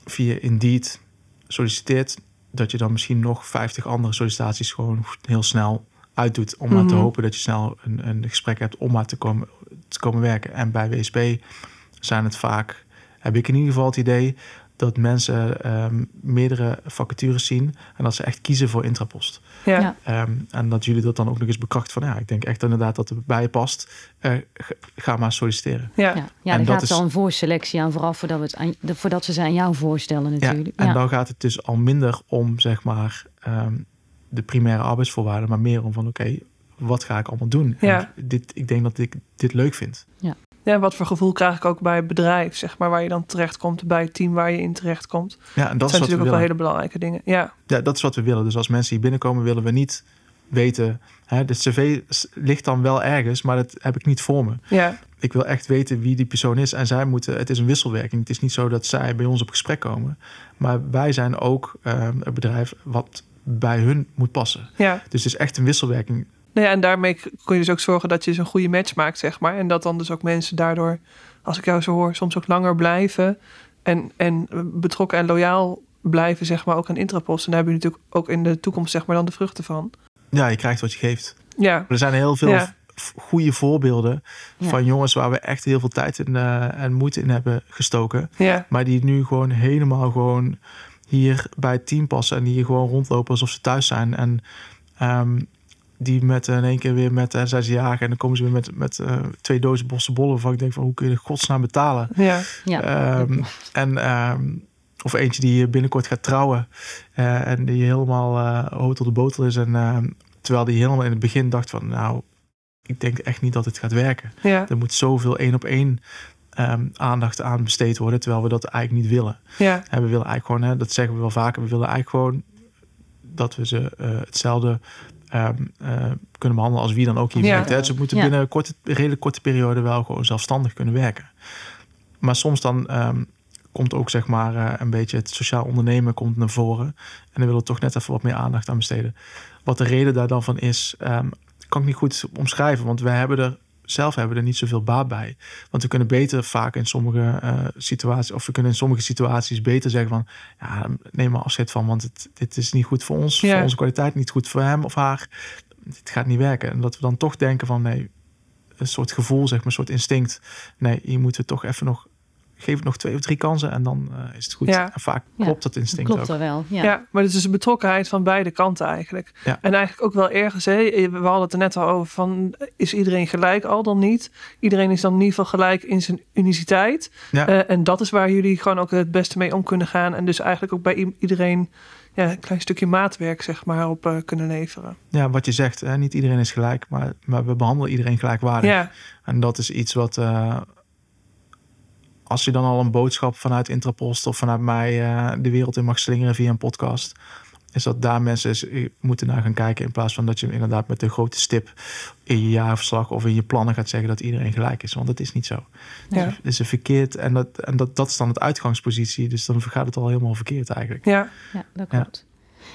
via 0.04 0.38
Indeed 0.40 1.00
solliciteert, 1.46 2.18
dat 2.54 2.70
je 2.70 2.76
dan 2.78 2.92
misschien 2.92 3.18
nog 3.20 3.46
50 3.46 3.86
andere 3.86 4.14
sollicitaties 4.14 4.72
gewoon 4.72 5.04
heel 5.26 5.42
snel 5.42 5.84
uitdoet. 6.14 6.56
Om 6.56 6.72
maar 6.72 6.86
te 6.86 6.94
Mhm. 6.94 7.02
hopen 7.02 7.22
dat 7.22 7.34
je 7.34 7.40
snel 7.40 7.76
een, 7.82 8.08
een 8.08 8.28
gesprek 8.28 8.58
hebt 8.58 8.76
om 8.76 8.92
maar 8.92 9.06
te 9.06 9.16
komen, 9.16 9.48
te 9.88 9.98
komen 9.98 10.20
werken. 10.20 10.52
En 10.54 10.70
bij 10.70 10.88
WSP 10.90 11.18
zijn 12.00 12.24
het 12.24 12.36
vaak, 12.36 12.84
heb 13.18 13.36
ik 13.36 13.48
in 13.48 13.54
ieder 13.54 13.72
geval 13.72 13.86
het 13.86 13.96
idee, 13.96 14.36
dat 14.76 14.96
mensen 14.96 15.60
ehm, 15.62 16.04
meerdere 16.20 16.78
vacatures 16.86 17.46
zien 17.46 17.74
en 17.96 18.04
dat 18.04 18.14
ze 18.14 18.22
echt 18.22 18.40
kiezen 18.40 18.68
voor 18.68 18.84
Intrapost. 18.84 19.40
Ja, 19.64 19.80
Ja. 19.80 19.96
Ehm, 20.02 20.32
en 20.50 20.68
dat 20.68 20.84
jullie 20.84 21.02
dat 21.02 21.16
dan 21.16 21.28
ook 21.28 21.38
nog 21.38 21.48
eens 21.48 21.58
bekrachtigen 21.58 22.00
van 22.02 22.10
ja, 22.10 22.18
ik 22.18 22.28
denk 22.28 22.44
echt 22.44 22.62
inderdaad 22.62 22.96
dat 22.96 23.08
het 23.08 23.26
bij 23.26 23.42
je 23.42 23.48
past. 23.48 24.12
Eh, 24.18 24.32
ga- 24.96 25.16
maar 25.16 25.32
solliciteren. 25.32 25.90
ja. 25.96 26.14
ja. 26.16 26.28
ja 26.42 26.52
En 26.52 26.60
er 26.60 26.66
dat 26.66 26.74
gaat 26.74 26.82
is- 26.82 26.92
al 26.92 27.02
een 27.02 27.10
voorselectie 27.10 27.80
aan 27.82 27.92
vooraf 27.92 28.18
voordat, 28.18 28.38
we 28.38 28.44
het 28.44 28.56
aan, 28.56 28.74
de- 28.80 28.94
voordat 28.94 29.24
ze 29.24 29.32
ze 29.32 29.40
aan 29.40 29.52
jou 29.54 29.74
voorstellen 29.74 30.32
Ja, 30.32 30.38
natuurlijk. 30.38 30.76
en 30.76 30.86
Ja, 30.86 30.92
dan 30.92 31.08
gaat 31.08 31.28
het 31.28 31.40
dus 31.40 31.62
al 31.62 31.76
minder 31.76 32.20
om 32.26 32.60
zeg 32.60 32.82
maar 32.82 33.24
ehm, 33.40 33.76
de 34.28 34.42
primaire 34.42 34.82
arbeidsvoorwaarden, 34.82 35.48
maar 35.48 35.60
meer 35.60 35.84
om 35.84 35.92
van 35.92 36.06
oké, 36.06 36.38
wat 36.78 37.04
ga 37.04 37.18
ik 37.18 37.28
allemaal 37.28 37.48
doen? 37.48 37.76
Ja. 37.80 38.12
En 38.16 38.26
dit, 38.28 38.50
ik 38.54 38.68
denk 38.68 38.82
dat 38.82 38.98
ik 38.98 39.14
dit 39.36 39.52
leuk 39.52 39.74
vind. 39.74 40.06
Ja, 40.20 40.36
wat 40.64 40.94
voor 40.94 41.06
gevoel 41.06 41.32
krijg 41.32 41.56
ik 41.56 41.64
ook 41.64 41.80
bij 41.80 41.96
het 41.96 42.06
bedrijf, 42.06 42.56
zeg 42.56 42.78
maar, 42.78 42.90
waar 42.90 43.02
je 43.02 43.08
dan 43.08 43.26
terechtkomt, 43.26 43.84
bij 43.84 44.02
het 44.02 44.14
team 44.14 44.32
waar 44.32 44.50
je 44.50 44.60
in 44.60 44.72
terechtkomt. 44.72 45.38
Ja, 45.54 45.70
en 45.70 45.78
dat 45.78 45.90
is 45.90 45.96
zijn 45.96 46.00
natuurlijk 46.02 46.20
ook 46.20 46.34
wel 46.36 46.44
hele 46.46 46.54
belangrijke 46.54 46.98
dingen. 46.98 47.20
Ja, 47.24 47.52
Ja, 47.66 47.80
dat 47.80 47.96
is 47.96 48.02
wat 48.02 48.14
we 48.14 48.22
willen. 48.22 48.44
Dus 48.44 48.56
als 48.56 48.68
mensen 48.68 48.90
hier 48.90 49.00
binnenkomen, 49.00 49.42
willen 49.44 49.62
we 49.62 49.70
niet 49.70 50.04
weten. 50.48 51.00
Hè, 51.26 51.44
de 51.44 51.54
cv 51.54 52.00
ligt 52.34 52.64
dan 52.64 52.82
wel 52.82 53.02
ergens, 53.02 53.42
maar 53.42 53.56
dat 53.56 53.74
heb 53.78 53.96
ik 53.96 54.06
niet 54.06 54.20
voor 54.20 54.44
me. 54.44 54.52
ja, 54.68 54.98
Ik 55.18 55.32
wil 55.32 55.46
echt 55.46 55.66
weten 55.66 56.00
wie 56.00 56.16
die 56.16 56.26
persoon 56.26 56.58
is. 56.58 56.72
En 56.72 56.86
zij 56.86 57.04
moeten, 57.04 57.36
het 57.36 57.50
is 57.50 57.58
een 57.58 57.66
wisselwerking. 57.66 58.20
Het 58.20 58.30
is 58.30 58.40
niet 58.40 58.52
zo 58.52 58.68
dat 58.68 58.86
zij 58.86 59.16
bij 59.16 59.26
ons 59.26 59.42
op 59.42 59.50
gesprek 59.50 59.80
komen. 59.80 60.18
Maar 60.56 60.90
wij 60.90 61.12
zijn 61.12 61.38
ook 61.38 61.74
ehm, 61.82 62.16
een 62.20 62.34
bedrijf 62.34 62.74
wat 62.82 63.22
bij 63.42 63.78
hun 63.78 64.08
moet 64.14 64.30
passen. 64.30 64.68
ja. 64.76 64.94
Dus 65.08 65.24
het 65.24 65.32
is 65.32 65.36
echt 65.36 65.56
een 65.56 65.64
wisselwerking. 65.64 66.26
Nou 66.54 66.66
ja, 66.66 66.72
en 66.72 66.80
daarmee 66.80 67.14
kun 67.44 67.54
je 67.54 67.58
dus 67.58 67.70
ook 67.70 67.80
zorgen 67.80 68.08
dat 68.08 68.24
je 68.24 68.30
dus 68.30 68.38
een 68.40 68.46
goede 68.46 68.68
match 68.68 68.94
maakt, 68.94 69.18
zeg 69.18 69.40
maar. 69.40 69.56
En 69.56 69.68
dat 69.68 69.82
dan 69.82 69.98
dus 69.98 70.10
ook 70.10 70.22
mensen 70.22 70.56
daardoor, 70.56 70.98
als 71.42 71.58
ik 71.58 71.64
jou 71.64 71.80
zo 71.80 71.92
hoor, 71.92 72.14
soms 72.14 72.36
ook 72.36 72.46
langer 72.46 72.74
blijven. 72.74 73.38
En, 73.82 74.12
en 74.16 74.48
betrokken 74.80 75.18
en 75.18 75.26
loyaal 75.26 75.78
blijven, 76.00 76.46
zeg 76.46 76.64
maar, 76.64 76.76
ook 76.76 76.88
aan 76.90 76.96
Intrapost. 76.96 77.44
En 77.44 77.50
daar 77.50 77.60
heb 77.60 77.68
je 77.68 77.74
natuurlijk 77.76 78.02
ook 78.10 78.28
in 78.28 78.42
de 78.42 78.60
toekomst, 78.60 78.90
zeg 78.90 79.06
maar, 79.06 79.16
dan 79.16 79.24
de 79.24 79.32
vruchten 79.32 79.64
van. 79.64 79.90
Ja, 80.30 80.46
je 80.48 80.56
krijgt 80.56 80.80
wat 80.80 80.92
je 80.92 80.98
geeft. 80.98 81.36
Ja, 81.58 81.86
Er 81.88 81.98
zijn 81.98 82.12
heel 82.12 82.36
veel 82.36 82.48
Ja. 82.48 82.74
goede 83.16 83.52
voorbeelden 83.52 84.22
Ja. 84.56 84.68
van 84.68 84.84
jongens 84.84 85.14
waar 85.14 85.30
we 85.30 85.38
echt 85.38 85.64
heel 85.64 85.80
veel 85.80 85.88
tijd 85.88 86.18
in, 86.18 86.36
eh, 86.36 86.82
en 86.82 86.92
moeite 86.92 87.20
in 87.20 87.30
hebben 87.30 87.62
gestoken. 87.68 88.30
ja, 88.36 88.66
Maar 88.68 88.84
die 88.84 89.04
nu 89.04 89.24
gewoon 89.24 89.50
helemaal 89.50 90.10
gewoon 90.10 90.58
hier 91.08 91.46
bij 91.56 91.72
het 91.72 91.86
team 91.86 92.06
passen 92.06 92.36
en 92.36 92.44
die 92.44 92.52
hier 92.52 92.64
gewoon 92.64 92.88
rondlopen 92.88 93.30
alsof 93.30 93.48
ze 93.50 93.60
thuis 93.60 93.86
zijn. 93.86 94.16
En 94.16 94.40
ehm, 94.98 95.40
die 96.04 96.24
met 96.24 96.48
in 96.48 96.64
één 96.64 96.78
keer 96.78 96.94
weer 96.94 97.12
met, 97.12 97.34
uh, 97.34 97.42
zij 97.44 97.62
ze 97.62 97.72
jagen 97.72 98.00
en 98.00 98.08
dan 98.08 98.16
komen 98.16 98.36
ze 98.36 98.42
weer 98.42 98.52
met, 98.52 98.76
met 98.76 98.98
uh, 98.98 99.16
twee 99.40 99.58
dozen 99.58 99.86
bossenbollen 99.86 100.32
waarvan 100.32 100.52
ik 100.52 100.58
denk 100.58 100.72
van 100.72 100.82
hoe 100.82 100.94
kun 100.94 101.08
je 101.08 101.12
de 101.12 101.20
godsnaam 101.20 101.60
betalen? 101.60 102.08
Ja. 102.14 102.40
Ja. 102.64 103.20
Um, 103.20 103.44
en 103.72 104.10
um, 104.10 104.66
of 105.02 105.12
eentje 105.12 105.40
die 105.40 105.68
binnenkort 105.68 106.06
gaat 106.06 106.22
trouwen 106.22 106.68
uh, 107.16 107.46
en 107.46 107.64
die 107.64 107.84
helemaal 107.84 108.38
uh, 108.38 108.66
hotel 108.66 109.04
de 109.04 109.12
botel 109.12 109.44
is 109.44 109.56
en 109.56 109.68
uh, 109.68 109.98
terwijl 110.40 110.64
die 110.64 110.76
helemaal 110.76 111.04
in 111.04 111.10
het 111.10 111.18
begin 111.18 111.50
dacht 111.50 111.70
van 111.70 111.88
nou 111.88 112.20
ik 112.82 113.00
denk 113.00 113.18
echt 113.18 113.40
niet 113.40 113.52
dat 113.52 113.64
het 113.64 113.78
gaat 113.78 113.92
werken. 113.92 114.32
Ja. 114.42 114.68
Er 114.68 114.76
moet 114.76 114.92
zoveel 114.92 115.38
één 115.38 115.54
op 115.54 115.64
één 115.64 115.98
um, 116.58 116.90
aandacht 116.94 117.42
aan 117.42 117.64
besteed 117.64 117.98
worden 117.98 118.20
terwijl 118.20 118.42
we 118.42 118.48
dat 118.48 118.64
eigenlijk 118.64 119.04
niet 119.04 119.14
willen. 119.14 119.38
Ja. 119.58 119.82
En 119.90 120.02
we 120.02 120.08
willen 120.08 120.26
eigenlijk 120.26 120.46
gewoon, 120.46 120.62
hè, 120.62 120.76
dat 120.76 120.92
zeggen 120.92 121.14
we 121.14 121.20
wel 121.20 121.30
vaker, 121.30 121.62
we 121.62 121.68
willen 121.68 121.88
eigenlijk 121.88 122.10
gewoon 122.10 122.42
dat 123.22 123.56
we 123.56 123.66
ze 123.66 123.92
hetzelfde 124.24 124.80
Um, 125.34 125.72
uh, 125.82 125.88
kunnen 126.38 126.56
behandelen 126.56 126.82
als 126.82 126.92
wie 126.92 127.04
dan 127.06 127.18
ook 127.18 127.32
hier 127.32 127.44
Ja. 127.44 127.50
werkt. 127.54 127.68
Hè. 127.68 127.82
Ze 127.82 127.94
moeten 127.94 128.16
Ja. 128.16 128.22
binnen 128.22 128.40
een 128.40 128.48
korte, 128.48 128.74
redelijk 128.82 129.20
korte 129.20 129.40
periode 129.40 129.80
wel 129.80 130.04
gewoon 130.04 130.24
zelfstandig 130.24 130.72
kunnen 130.72 130.94
werken. 130.94 131.30
Maar 132.18 132.36
soms 132.36 132.60
dan 132.60 132.96
um, 133.06 133.26
komt 133.72 133.94
ook 133.94 134.10
zeg 134.10 134.26
maar 134.26 134.54
uh, 134.54 134.72
een 134.78 134.90
beetje 134.90 135.16
het 135.16 135.30
sociaal 135.30 135.64
ondernemen 135.64 136.14
komt 136.14 136.36
naar 136.36 136.50
voren. 136.50 136.86
En 136.86 136.94
dan 137.32 137.44
willen 137.44 137.60
we 137.60 137.66
toch 137.66 137.80
net 137.80 137.96
even 137.96 138.12
wat 138.12 138.22
meer 138.22 138.34
aandacht 138.34 138.68
aan 138.68 138.76
besteden. 138.76 139.16
Wat 139.64 139.78
de 139.78 139.84
reden 139.84 140.14
daar 140.14 140.28
dan 140.28 140.42
van 140.42 140.58
is, 140.58 140.94
um, 140.98 141.30
kan 141.68 141.80
ik 141.80 141.86
niet 141.86 141.96
goed 141.96 142.24
omschrijven. 142.38 142.86
Want 142.86 143.00
wij 143.00 143.16
hebben 143.16 143.38
er 143.38 143.56
zelf 143.84 144.14
hebben 144.14 144.32
we 144.34 144.38
er 144.40 144.46
niet 144.46 144.56
zoveel 144.56 144.82
baat 144.82 145.08
bij. 145.08 145.36
Want 145.70 145.82
we 145.82 145.88
kunnen 145.88 146.08
beter 146.08 146.44
vaak 146.44 146.76
in 146.76 146.86
sommige 146.86 147.40
uh, 147.44 147.64
situaties, 147.76 148.30
of 148.30 148.46
we 148.46 148.52
kunnen 148.52 148.72
in 148.72 148.78
sommige 148.78 149.02
situaties 149.02 149.60
beter 149.60 149.90
zeggen 149.90 150.10
van, 150.10 150.26
ja, 150.60 150.86
neem 151.10 151.30
maar 151.30 151.42
afscheid 151.42 151.70
van, 151.70 151.86
want 151.86 152.02
het, 152.02 152.30
dit 152.34 152.56
is 152.56 152.72
niet 152.72 152.84
goed 152.84 153.04
voor 153.04 153.16
ons, 153.16 153.40
Ja. 153.40 153.52
voor 153.52 153.62
onze 153.62 153.76
kwaliteit, 153.76 154.14
niet 154.14 154.30
goed 154.30 154.48
voor 154.48 154.62
hem 154.62 154.84
of 154.84 154.94
haar. 154.94 155.28
Dit 155.84 156.10
gaat 156.10 156.26
niet 156.26 156.38
werken. 156.38 156.70
En 156.70 156.80
dat 156.80 156.94
we 156.94 157.00
dan 157.00 157.16
toch 157.16 157.36
denken 157.36 157.66
van, 157.66 157.82
nee, 157.82 158.10
een 158.76 158.86
soort 158.86 159.12
gevoel, 159.12 159.48
zeg 159.48 159.58
maar, 159.58 159.66
een 159.66 159.72
soort 159.72 159.90
instinct. 159.90 160.40
Nee, 160.78 161.00
hier 161.02 161.20
moeten 161.20 161.40
we 161.40 161.46
toch 161.46 161.64
even 161.64 161.86
nog, 161.86 162.06
geef 162.56 162.74
het 162.74 162.84
nog 162.84 162.96
twee 162.96 163.14
of 163.14 163.20
drie 163.20 163.36
kansen 163.36 163.70
en 163.70 163.82
dan 163.82 164.08
uh, 164.10 164.36
is 164.36 164.44
het 164.44 164.54
goed. 164.54 164.68
Ja. 164.68 164.92
En 164.94 165.00
vaak 165.00 165.24
Ja, 165.36 165.44
klopt 165.44 165.62
dat 165.62 165.76
instinct 165.76 166.10
Klopt 166.10 166.22
ook. 166.22 166.28
er 166.28 166.38
wel. 166.38 166.64
Ja. 166.68 166.82
Ja. 166.82 167.04
maar 167.10 167.22
het 167.22 167.34
is 167.34 167.44
een 167.44 167.50
betrokkenheid 167.50 168.08
van 168.08 168.22
beide 168.22 168.50
kanten 168.50 168.86
eigenlijk. 168.86 169.32
Ja. 169.44 169.58
En 169.60 169.74
eigenlijk 169.74 170.06
ook 170.06 170.14
wel 170.14 170.30
ergens, 170.30 170.64
hè, 170.64 170.90
we 171.10 171.18
hadden 171.18 171.42
het 171.42 171.52
er 171.52 171.58
net 171.58 171.76
al 171.76 171.88
over 171.88 172.12
van, 172.12 172.54
is 172.76 172.94
iedereen 172.94 173.26
gelijk 173.26 173.64
al 173.64 173.82
dan 173.82 173.98
niet? 173.98 174.30
Iedereen 174.60 174.90
is 174.90 175.00
dan 175.00 175.12
in 175.12 175.20
ieder 175.20 175.34
geval 175.34 175.50
gelijk 175.50 175.82
in 175.82 176.02
zijn 176.02 176.20
uniciteit. 176.32 177.10
Ja. 177.30 177.46
Eh, 177.46 177.70
en 177.70 177.84
dat 177.84 178.00
is 178.00 178.10
waar 178.10 178.30
jullie 178.30 178.56
gewoon 178.60 178.78
ook 178.78 178.90
het 178.90 179.10
beste 179.10 179.38
mee 179.38 179.54
om 179.54 179.62
kunnen 179.62 179.86
gaan. 179.86 180.14
En 180.14 180.24
dus 180.24 180.40
eigenlijk 180.40 180.72
ook 180.72 180.82
bij 180.82 181.12
iedereen 181.18 181.70
ja, 182.14 182.30
een 182.30 182.38
klein 182.38 182.60
stukje 182.60 182.86
maatwerk 182.86 183.42
zeg 183.42 183.64
maar 183.64 183.88
op 183.88 184.06
eh, 184.06 184.16
kunnen 184.24 184.46
leveren. 184.46 184.96
Ja, 185.08 185.30
wat 185.30 185.46
je 185.46 185.52
zegt, 185.52 185.80
hè, 185.80 185.98
niet 185.98 186.14
iedereen 186.14 186.38
is 186.38 186.52
gelijk, 186.52 186.86
maar, 186.88 187.12
maar 187.24 187.46
we 187.46 187.54
behandelen 187.54 187.90
iedereen 187.90 188.18
gelijkwaardig. 188.18 188.70
Ja, 188.70 188.90
En 189.24 189.40
dat 189.40 189.58
is 189.58 189.70
iets 189.70 189.94
wat, 189.94 190.16
uh, 190.16 190.60
als 192.24 192.44
je 192.44 192.50
dan 192.50 192.64
al 192.64 192.80
een 192.80 192.90
boodschap 192.90 193.36
vanuit 193.36 193.68
Intrapost 193.68 194.26
of 194.26 194.36
vanuit 194.36 194.60
mij 194.60 195.00
uh, 195.00 195.32
de 195.38 195.50
wereld 195.50 195.76
in 195.76 195.84
mag 195.84 195.98
slingeren 195.98 196.34
via 196.34 196.50
een 196.50 196.58
podcast, 196.58 197.12
is 197.72 197.82
dat 197.82 198.02
daar 198.02 198.22
mensen 198.22 198.50
is, 198.50 198.66
moeten 199.00 199.26
naar 199.26 199.42
gaan 199.42 199.54
kijken 199.54 199.84
in 199.84 199.90
plaats 199.90 200.14
van 200.14 200.26
dat 200.26 200.40
je 200.40 200.52
inderdaad 200.52 200.88
met 200.88 201.02
een 201.02 201.10
grote 201.10 201.40
stip 201.40 201.72
in 202.22 202.42
je 202.42 202.50
jaarverslag 202.50 203.10
of 203.10 203.24
in 203.24 203.34
je 203.34 203.42
plannen 203.42 203.74
gaat 203.74 203.88
zeggen 203.88 204.08
dat 204.08 204.20
iedereen 204.20 204.52
gelijk 204.52 204.82
is. 204.82 204.94
Want 204.94 205.06
dat 205.06 205.20
is 205.20 205.32
niet 205.32 205.46
zo. 205.46 205.64
Ja. 206.10 206.24
Het 206.24 206.38
is 206.42 206.58
een 206.58 206.66
verkeerd 206.66 207.16
en, 207.16 207.34
dat, 207.34 207.58
en 207.58 207.76
dat, 207.76 207.96
dat 207.96 208.08
is 208.08 208.16
dan 208.16 208.28
het 208.28 208.40
uitgangspositie. 208.40 209.28
Dus 209.28 209.46
dan 209.46 209.62
gaat 209.62 209.86
het 209.86 209.96
al 209.96 210.08
helemaal 210.08 210.34
verkeerd 210.34 210.70
eigenlijk. 210.70 211.04
ja. 211.04 211.28
Ja, 211.52 211.64
dat 211.72 211.88
klopt. 211.88 212.24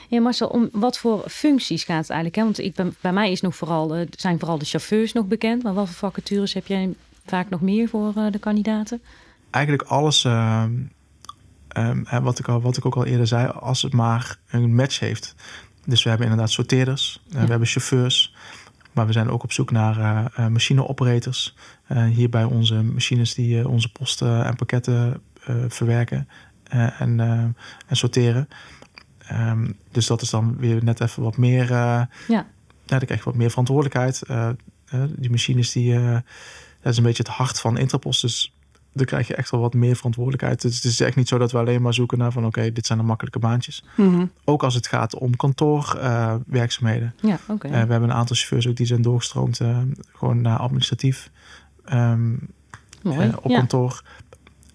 Ja, 0.08 0.22
Marcel, 0.22 0.48
om 0.48 0.70
wat 0.72 0.98
voor 0.98 1.24
functies 1.27 1.84
gaat 1.84 2.01
het 2.01 2.10
eigenlijk? 2.10 2.39
Hè? 2.39 2.44
Want 2.44 2.60
ik 2.60 2.75
ben, 2.75 2.96
bij 3.01 3.13
mij 3.13 3.32
is 3.32 3.41
nog 3.41 3.56
vooral, 3.56 3.98
uh, 3.98 4.08
zijn 4.18 4.39
vooral 4.39 4.58
de 4.58 4.65
chauffeurs 4.65 5.13
nog 5.13 5.25
bekend. 5.25 5.63
Maar 5.63 5.74
wat 5.74 5.86
voor 5.86 5.96
vacatures 5.96 6.53
heb 6.53 6.68
jij 6.68 6.94
vaak 7.25 7.50
nog 7.50 7.62
meer 7.62 7.88
voor 7.89 8.13
uh, 8.18 8.32
de 8.32 8.39
kandidaten? 8.39 9.01
Eigenlijk 9.50 9.89
alles, 9.89 10.24
um, 10.24 10.91
wat, 12.22 12.39
ik 12.39 12.48
al, 12.48 12.62
wat 12.62 12.77
ik 12.77 12.86
ook 12.86 12.96
al 12.96 13.06
eerder 13.06 13.27
zei, 13.27 13.48
als 13.48 13.82
het 13.82 13.94
maar 13.94 14.38
een 14.50 14.75
match 14.75 15.00
heeft. 15.00 15.36
Dus 15.86 16.03
we 16.03 16.10
hebben 16.10 16.27
inderdaad 16.27 16.51
sorteerders, 16.51 17.22
ja. 17.27 17.39
we 17.44 17.50
hebben 17.50 17.68
chauffeurs. 17.68 18.36
Maar 18.91 19.06
we 19.06 19.13
zijn 19.13 19.29
ook 19.29 19.44
op 19.44 19.51
zoek 19.51 19.72
naar 19.72 19.98
uh, 19.98 20.48
machineoperators. 20.48 21.56
Uh, 21.91 22.03
hier 22.03 22.29
bij 22.29 22.44
onze 22.44 22.84
machines 22.84 23.34
die 23.34 23.60
uh, 23.60 23.68
onze 23.68 23.91
posten 23.91 24.46
en 24.46 24.56
pakketten 24.56 25.22
verwerken 25.68 26.27
en, 26.70 27.20
en 27.88 27.96
sorteren. 27.98 28.48
Um, 29.31 29.77
dus 29.92 30.07
dat 30.07 30.22
is 30.22 30.29
dan 30.29 30.57
weer 30.57 30.83
net 30.83 31.01
even 31.01 31.24
wat 31.24 31.38
meer. 31.38 31.70
Ja. 31.70 32.09
ja, 32.27 32.46
dan 32.85 33.00
krijg 33.00 33.20
je 33.20 33.25
wat 33.25 33.35
meer 33.35 33.50
verantwoordelijkheid. 33.50 34.24
Die 35.16 35.29
machines, 35.29 35.72
die, 35.72 36.00
dat 36.81 36.92
is 36.92 36.98
een 36.98 37.03
beetje 37.03 37.24
het 37.24 37.31
hart 37.31 37.59
van 37.59 37.77
Interpost. 37.77 38.22
Dus 38.22 38.53
dan 38.93 39.05
krijg 39.05 39.27
je 39.27 39.35
echt 39.35 39.51
wel 39.51 39.59
wat 39.59 39.73
meer 39.73 39.95
verantwoordelijkheid. 39.95 40.61
Dus 40.61 40.75
het 40.75 40.83
is 40.83 40.99
echt 40.99 41.15
niet 41.15 41.27
zo 41.27 41.37
dat 41.37 41.51
we 41.51 41.57
alleen 41.57 41.81
maar 41.81 41.93
zoeken 41.93 42.17
naar 42.17 42.31
van... 42.31 42.45
oké, 42.45 42.59
okay, 42.59 42.71
dit 42.71 42.85
zijn 42.85 42.99
de 42.99 43.05
makkelijke 43.05 43.39
baantjes. 43.39 43.83
Mm 43.95 44.13
-hmm. 44.13 44.31
Ook 44.43 44.63
als 44.63 44.73
het 44.73 44.87
gaat 44.87 45.15
om 45.15 45.35
kantoorwerkzaamheden. 45.35 47.13
ja, 47.21 47.39
oké. 47.47 47.51
Okay. 47.67 47.71
we 47.71 47.91
hebben 47.91 48.09
een 48.09 48.15
aantal 48.15 48.35
chauffeurs 48.35 48.67
ook 48.67 48.75
die 48.75 48.85
zijn 48.85 49.01
doorgestroomd... 49.01 49.61
gewoon 50.13 50.41
naar 50.41 50.57
administratief 50.57 51.29
um, 51.93 52.39
Mooi, 53.01 53.31
op 53.41 53.51
ja. 53.51 53.57
kantoor. 53.57 54.03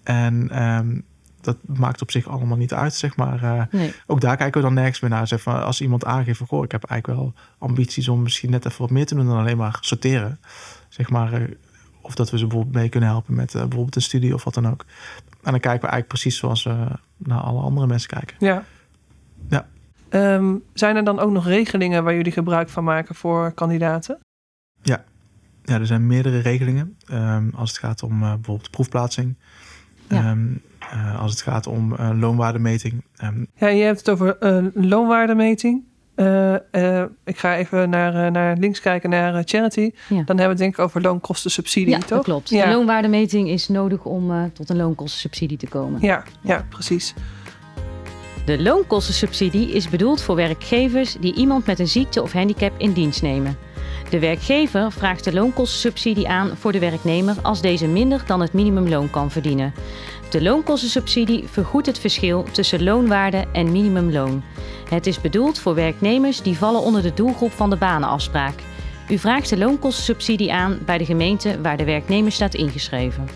En... 0.03 0.63
Um, 0.63 1.03
dat 1.45 1.57
maakt 1.65 2.01
op 2.01 2.11
zich 2.11 2.27
allemaal 2.27 2.57
niet 2.57 2.73
uit, 2.73 2.93
zeg 2.93 3.15
maar. 3.15 3.43
Uh, 3.43 3.63
nee. 3.71 3.93
Ook 4.07 4.21
daar 4.21 4.37
kijken 4.37 4.61
we 4.61 4.67
dan 4.67 4.75
nergens 4.75 4.99
meer 4.99 5.09
naar. 5.09 5.27
Zeg 5.27 5.41
van, 5.41 5.63
als 5.63 5.81
iemand 5.81 6.05
aangeeft 6.05 6.37
van, 6.37 6.47
goh, 6.47 6.63
ik 6.63 6.71
heb 6.71 6.83
eigenlijk 6.83 7.19
wel 7.19 7.33
ambities 7.57 8.07
om 8.07 8.21
misschien 8.21 8.49
net 8.49 8.65
even 8.65 8.81
wat 8.81 8.89
meer 8.89 9.05
te 9.05 9.15
doen 9.15 9.25
dan 9.25 9.37
alleen 9.37 9.57
maar 9.57 9.77
sorteren. 9.81 10.39
Zeg 10.89 11.09
maar, 11.09 11.41
uh, 11.41 11.47
of 12.05 12.15
dat 12.15 12.29
we 12.31 12.37
ze 12.37 12.45
bijvoorbeeld 12.45 12.75
mee 12.75 12.89
kunnen 12.89 13.09
helpen 13.09 13.35
met 13.35 13.53
uh, 13.53 13.61
bijvoorbeeld 13.61 13.95
een 13.95 14.01
studie 14.01 14.33
of 14.33 14.43
wat 14.43 14.53
dan 14.53 14.67
ook. 14.67 14.85
En 15.43 15.51
dan 15.51 15.59
kijken 15.59 15.81
we 15.81 15.87
eigenlijk 15.87 16.07
precies 16.07 16.37
zoals 16.37 16.63
we 16.63 16.87
naar 17.17 17.39
alle 17.39 17.61
andere 17.61 17.87
mensen 17.87 18.09
kijken. 18.09 18.35
Ja. 18.39 18.63
ja. 19.49 19.67
Um, 20.09 20.63
zijn 20.73 20.95
er 20.95 21.03
dan 21.03 21.19
ook 21.19 21.31
nog 21.31 21.45
regelingen 21.45 22.03
waar 22.03 22.15
jullie 22.15 22.31
gebruik 22.31 22.69
van 22.69 22.83
maken 22.83 23.15
voor 23.15 23.51
kandidaten? 23.51 24.19
Ja, 24.81 25.03
ja 25.63 25.79
er 25.79 25.85
zijn 25.85 26.07
meerdere 26.07 26.39
regelingen. 26.39 26.97
Um, 27.11 27.51
als 27.55 27.69
het 27.69 27.79
gaat 27.79 28.03
om 28.03 28.19
bijvoorbeeld 28.19 28.71
proefplaatsing. 28.71 29.35
Ja. 30.07 30.31
Um, 30.31 30.61
uh, 30.93 31.19
als 31.19 31.31
het 31.31 31.41
gaat 31.41 31.67
om 31.67 31.95
loonwaardemeting. 31.95 33.03
Ja, 33.55 33.67
je 33.67 33.83
hebt 33.83 33.99
het 33.99 34.09
over 34.09 34.37
uh, 36.15 36.55
loonwaardemeting. 36.71 37.05
ik 37.23 37.37
ga 37.37 37.55
even 37.55 37.89
naar, 37.89 38.31
naar 38.31 38.57
links 38.57 38.79
kijken 38.81 39.09
naar 39.09 39.41
charity. 39.45 39.91
Ja. 40.07 40.07
Dan 40.07 40.25
hebben 40.25 40.35
we 40.35 40.43
het 40.43 40.57
denk 40.57 40.73
ik 40.73 40.79
over 40.79 41.01
loonkostensubsidie, 41.01 41.89
ja, 41.89 41.99
toch? 41.99 42.07
dat 42.07 42.23
klopt. 42.23 42.49
Ja. 42.49 42.65
De 42.65 42.71
loonwaardemeting 42.71 43.49
is 43.49 43.67
nodig 43.67 44.05
om 44.05 44.51
tot 44.53 44.69
een 44.69 44.77
loonkostensubsidie 44.77 45.57
te 45.57 45.67
komen. 45.67 46.01
Ja, 46.01 46.23
ja, 46.41 46.65
precies. 46.69 47.13
De 48.45 48.61
loonkostensubsidie 48.61 49.71
is 49.71 49.89
bedoeld 49.89 50.21
voor 50.21 50.35
werkgevers 50.35 51.15
die 51.19 51.35
iemand 51.35 51.65
met 51.65 51.79
een 51.79 51.87
ziekte 51.87 52.21
of 52.21 52.31
handicap 52.31 52.73
in 52.77 52.91
dienst 52.91 53.21
nemen. 53.21 53.57
De 54.09 54.19
werkgever 54.19 54.91
vraagt 54.91 55.23
de 55.23 55.33
loonkostensubsidie 55.33 56.27
aan 56.27 56.57
voor 56.57 56.71
de 56.71 56.79
werknemer 56.79 57.35
als 57.41 57.61
deze 57.61 57.87
minder 57.87 58.23
dan 58.27 58.41
het 58.41 58.53
minimumloon 58.53 59.09
kan 59.09 59.31
verdienen. 59.31 59.73
De 60.29 60.41
loonkostensubsidie 60.41 61.47
vergoedt 61.47 61.85
het 61.85 61.99
verschil 61.99 62.43
tussen 62.43 62.83
loonwaarde 62.83 63.45
en 63.51 63.71
minimumloon. 63.71 64.43
Het 64.89 65.07
is 65.07 65.21
bedoeld 65.21 65.59
voor 65.59 65.75
werknemers 65.75 66.41
die 66.41 66.57
vallen 66.57 66.81
onder 66.81 67.01
de 67.01 67.13
doelgroep 67.13 67.51
van 67.51 67.69
de 67.69 67.75
banenafspraak. 67.75 68.53
U 69.09 69.17
vraagt 69.17 69.49
de 69.49 69.57
loonkostensubsidie 69.57 70.53
aan 70.53 70.79
bij 70.85 70.97
de 70.97 71.05
gemeente 71.05 71.61
waar 71.61 71.77
de 71.77 71.83
werknemer 71.83 72.31
staat 72.31 72.53
ingeschreven. 72.53 73.27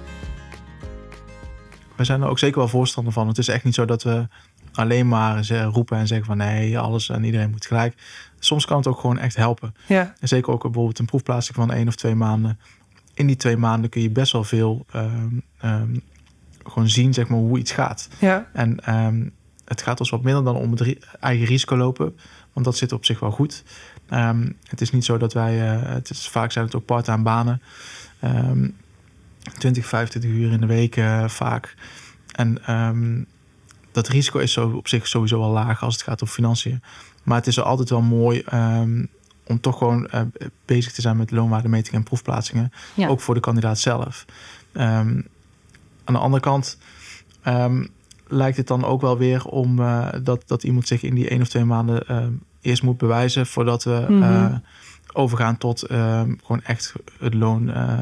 We 1.96 2.04
zijn 2.04 2.22
er 2.22 2.28
ook 2.28 2.40
zeker 2.40 2.58
wel 2.58 2.68
voorstander 2.68 3.14
van. 3.14 3.28
Het 3.28 3.38
is 3.38 3.48
echt 3.48 3.64
niet 3.64 3.76
zo 3.76 3.86
dat 3.86 4.04
we 4.04 4.28
alleen 4.74 5.08
maar 5.08 5.48
roepen 5.48 5.98
en 5.98 6.08
zeggen 6.08 6.28
van 6.28 6.38
nee, 6.38 6.80
alles 6.80 7.10
en 7.10 7.24
iedereen 7.24 7.50
moet 7.50 7.66
gelijk. 7.66 7.96
Soms 8.40 8.66
kan 8.66 8.78
het 8.78 8.88
ook 8.88 9.00
gewoon 9.00 9.18
echt 9.18 9.36
helpen. 9.36 9.74
Ja. 9.86 10.14
En 10.20 10.28
zeker 10.28 10.54
ook 10.54 10.62
bijvoorbeeld 10.62 11.00
een 11.00 11.06
proefplaatsing 11.06 11.56
van 11.56 11.72
één 11.72 11.88
of 11.88 11.96
twee 11.96 12.16
maanden. 12.16 12.60
In 13.14 13.28
die 13.28 13.36
twee 13.36 13.58
maanden 13.58 13.90
kun 13.90 14.02
je 14.02 14.10
best 14.10 14.32
wel 14.32 14.44
veel 14.44 14.86
um, 14.96 15.44
um, 15.64 16.02
gewoon 16.70 16.90
zien 16.90 17.14
zeg 17.14 17.28
maar, 17.28 17.40
hoe 17.40 17.58
iets 17.58 17.72
gaat. 17.72 18.10
Ja. 18.20 18.50
En 18.54 18.96
um, 18.96 19.32
het 19.66 19.82
gaat 19.82 20.00
ons 20.00 20.10
wat 20.10 20.24
minder 20.24 20.44
dan 20.44 20.56
om 20.56 20.72
het 20.72 20.82
ri 20.82 21.00
eigen 21.20 21.46
risico 21.46 21.78
lopen. 21.78 22.18
Want 22.54 22.66
dat 22.66 22.78
zit 22.78 22.92
op 22.92 23.06
zich 23.06 23.20
wel 23.20 23.32
goed. 23.32 23.64
het 24.68 24.82
is 24.82 24.92
niet 24.92 25.06
zo 25.06 25.18
dat 25.18 25.34
wij... 25.34 25.76
Uh, 25.76 25.94
het 25.94 26.10
is, 26.10 26.28
vaak 26.28 26.52
zijn 26.52 26.66
het 26.66 26.76
ook 26.76 26.86
part-time 26.86 27.24
banen. 27.24 27.62
20, 29.58 29.86
25 29.86 30.32
uur 30.32 30.52
in 30.52 30.60
de 30.60 30.66
week 30.66 30.96
uh, 30.96 31.28
vaak. 31.28 31.76
En 32.36 32.62
dat 33.92 34.08
risico 34.08 34.40
is 34.40 34.54
zo 34.54 34.70
op 34.70 34.88
zich 34.88 35.08
sowieso 35.08 35.40
wel 35.40 35.50
laag 35.50 35.84
als 35.84 35.94
het 35.94 36.04
gaat 36.04 36.22
om 36.22 36.28
financiën. 36.28 36.82
Maar 37.24 37.38
het 37.38 37.48
is 37.48 37.58
er 37.58 37.64
altijd 37.64 37.90
wel 37.90 38.02
mooi 38.02 38.44
om 39.50 39.60
toch 39.60 39.78
gewoon 39.78 40.10
uh, 40.14 40.22
bezig 40.66 40.94
te 40.94 41.02
zijn 41.02 41.18
met 41.18 41.32
loonwaardemeting 41.32 41.96
en 41.96 42.04
proefplaatsingen. 42.04 42.72
Ja. 42.94 43.08
Ook 43.08 43.22
voor 43.22 43.34
de 43.34 43.40
kandidaat 43.40 43.80
zelf. 43.80 44.26
Um, 44.74 45.28
aan 46.10 46.16
de 46.16 46.22
andere 46.22 46.42
kant 46.42 46.78
um, 47.48 47.88
lijkt 48.28 48.58
het 48.58 48.68
dan 48.68 48.86
ook 48.86 49.02
wel 49.02 49.18
weer 49.18 49.46
om 49.46 49.80
uh, 49.80 50.08
dat, 50.24 50.44
dat 50.48 50.64
iemand 50.64 50.88
zich 50.88 51.04
in 51.04 51.16
die 51.16 51.30
één 51.30 51.42
of 51.42 51.48
twee 51.48 51.66
maanden 51.66 52.04
uh, 52.12 52.26
eerst 52.62 52.84
moet 52.84 52.98
bewijzen 52.98 53.46
voordat 53.46 53.84
we 53.84 54.06
mm 54.10 54.22
-hmm. 54.22 54.64
overgaan 55.14 55.58
tot 55.58 55.82
ehm, 55.84 56.34
gewoon 56.42 56.62
echt 56.64 56.94
het 57.20 57.34
loon. 57.34 57.70
eh, 57.74 58.00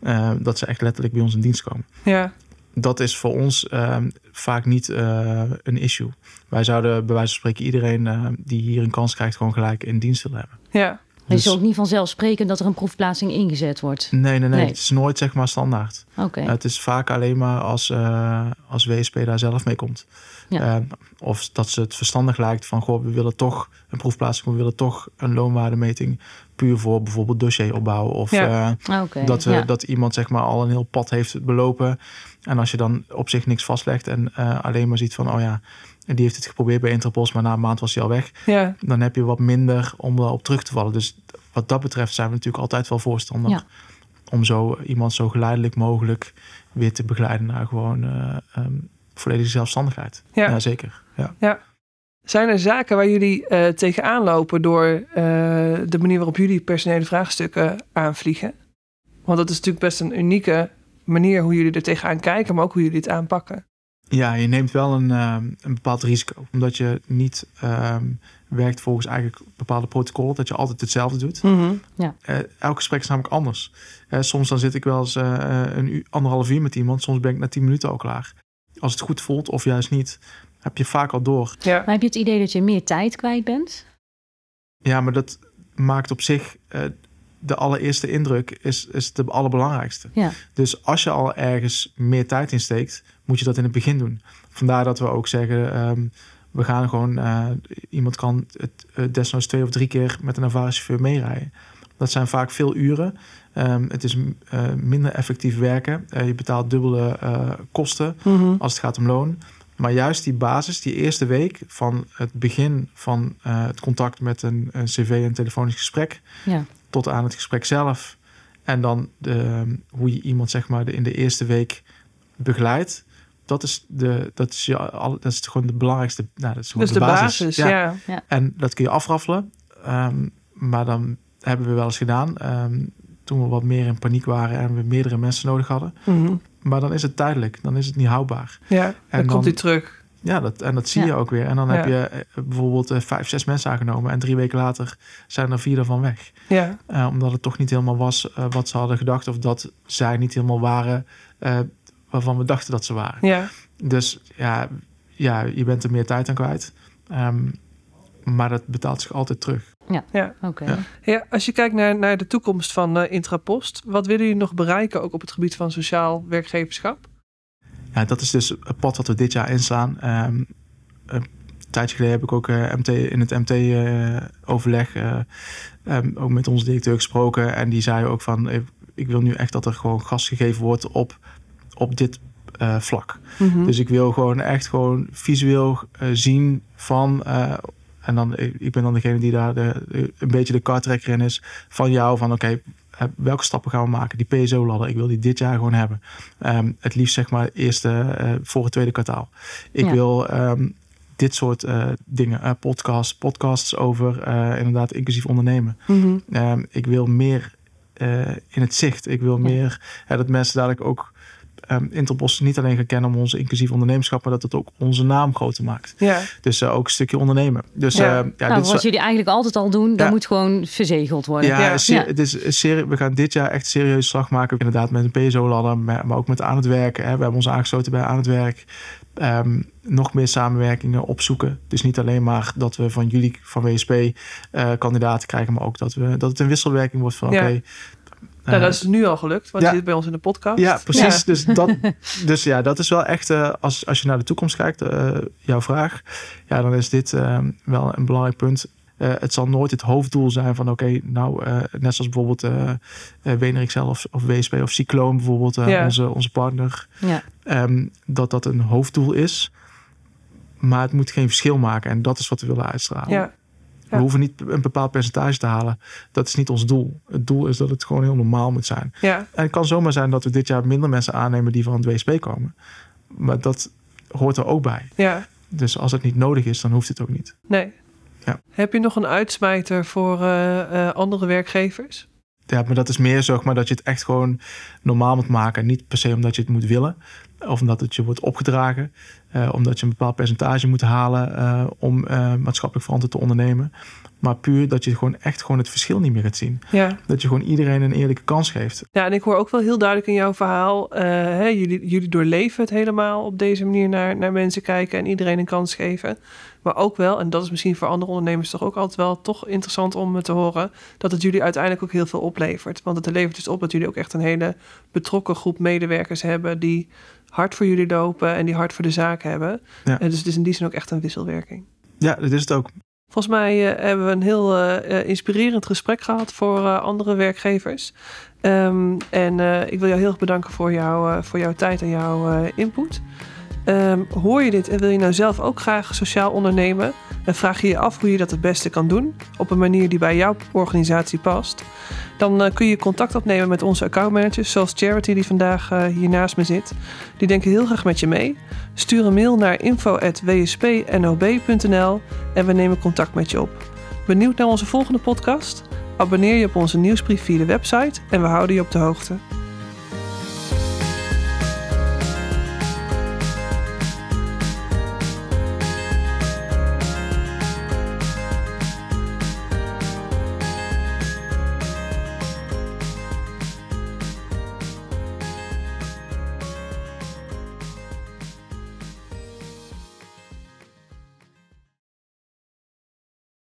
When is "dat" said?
0.38-0.58, 2.74-3.00, 12.48-12.60, 21.52-21.68, 29.24-29.42, 29.62-29.82, 41.68-41.80, 59.38-59.50, 70.34-70.48, 82.38-82.52, 85.12-85.38, 93.44-93.56, 94.84-94.98, 101.96-102.10, 123.44-123.62, 124.34-124.50, 125.20-125.32, 126.54-126.64, 128.56-128.74, 140.40-140.62, 140.74-140.88, 149.38-149.72, 152.70-152.84, 158.48-158.66, 168.04-168.20, 179.52-179.66, 210.08-210.28, 214.32-214.42, 219.96-220.10, 232.56-232.76, 235.78-235.94, 236.16-236.30, 238.60-238.74, 241.44-241.70, 242.62-242.78, 258.06-258.30, 258.30-258.44, 262.02-262.18, 266.12-266.28, 267.56-267.70, 270.10-270.24, 273.40-273.70, 282.74-282.88, 283.54-283.68, 294.68-294.84, 297.06-297.22, 307.30-307.42, 310.98-311.10, 313.60-313.72, 322.14-322.32, 338.16-338.30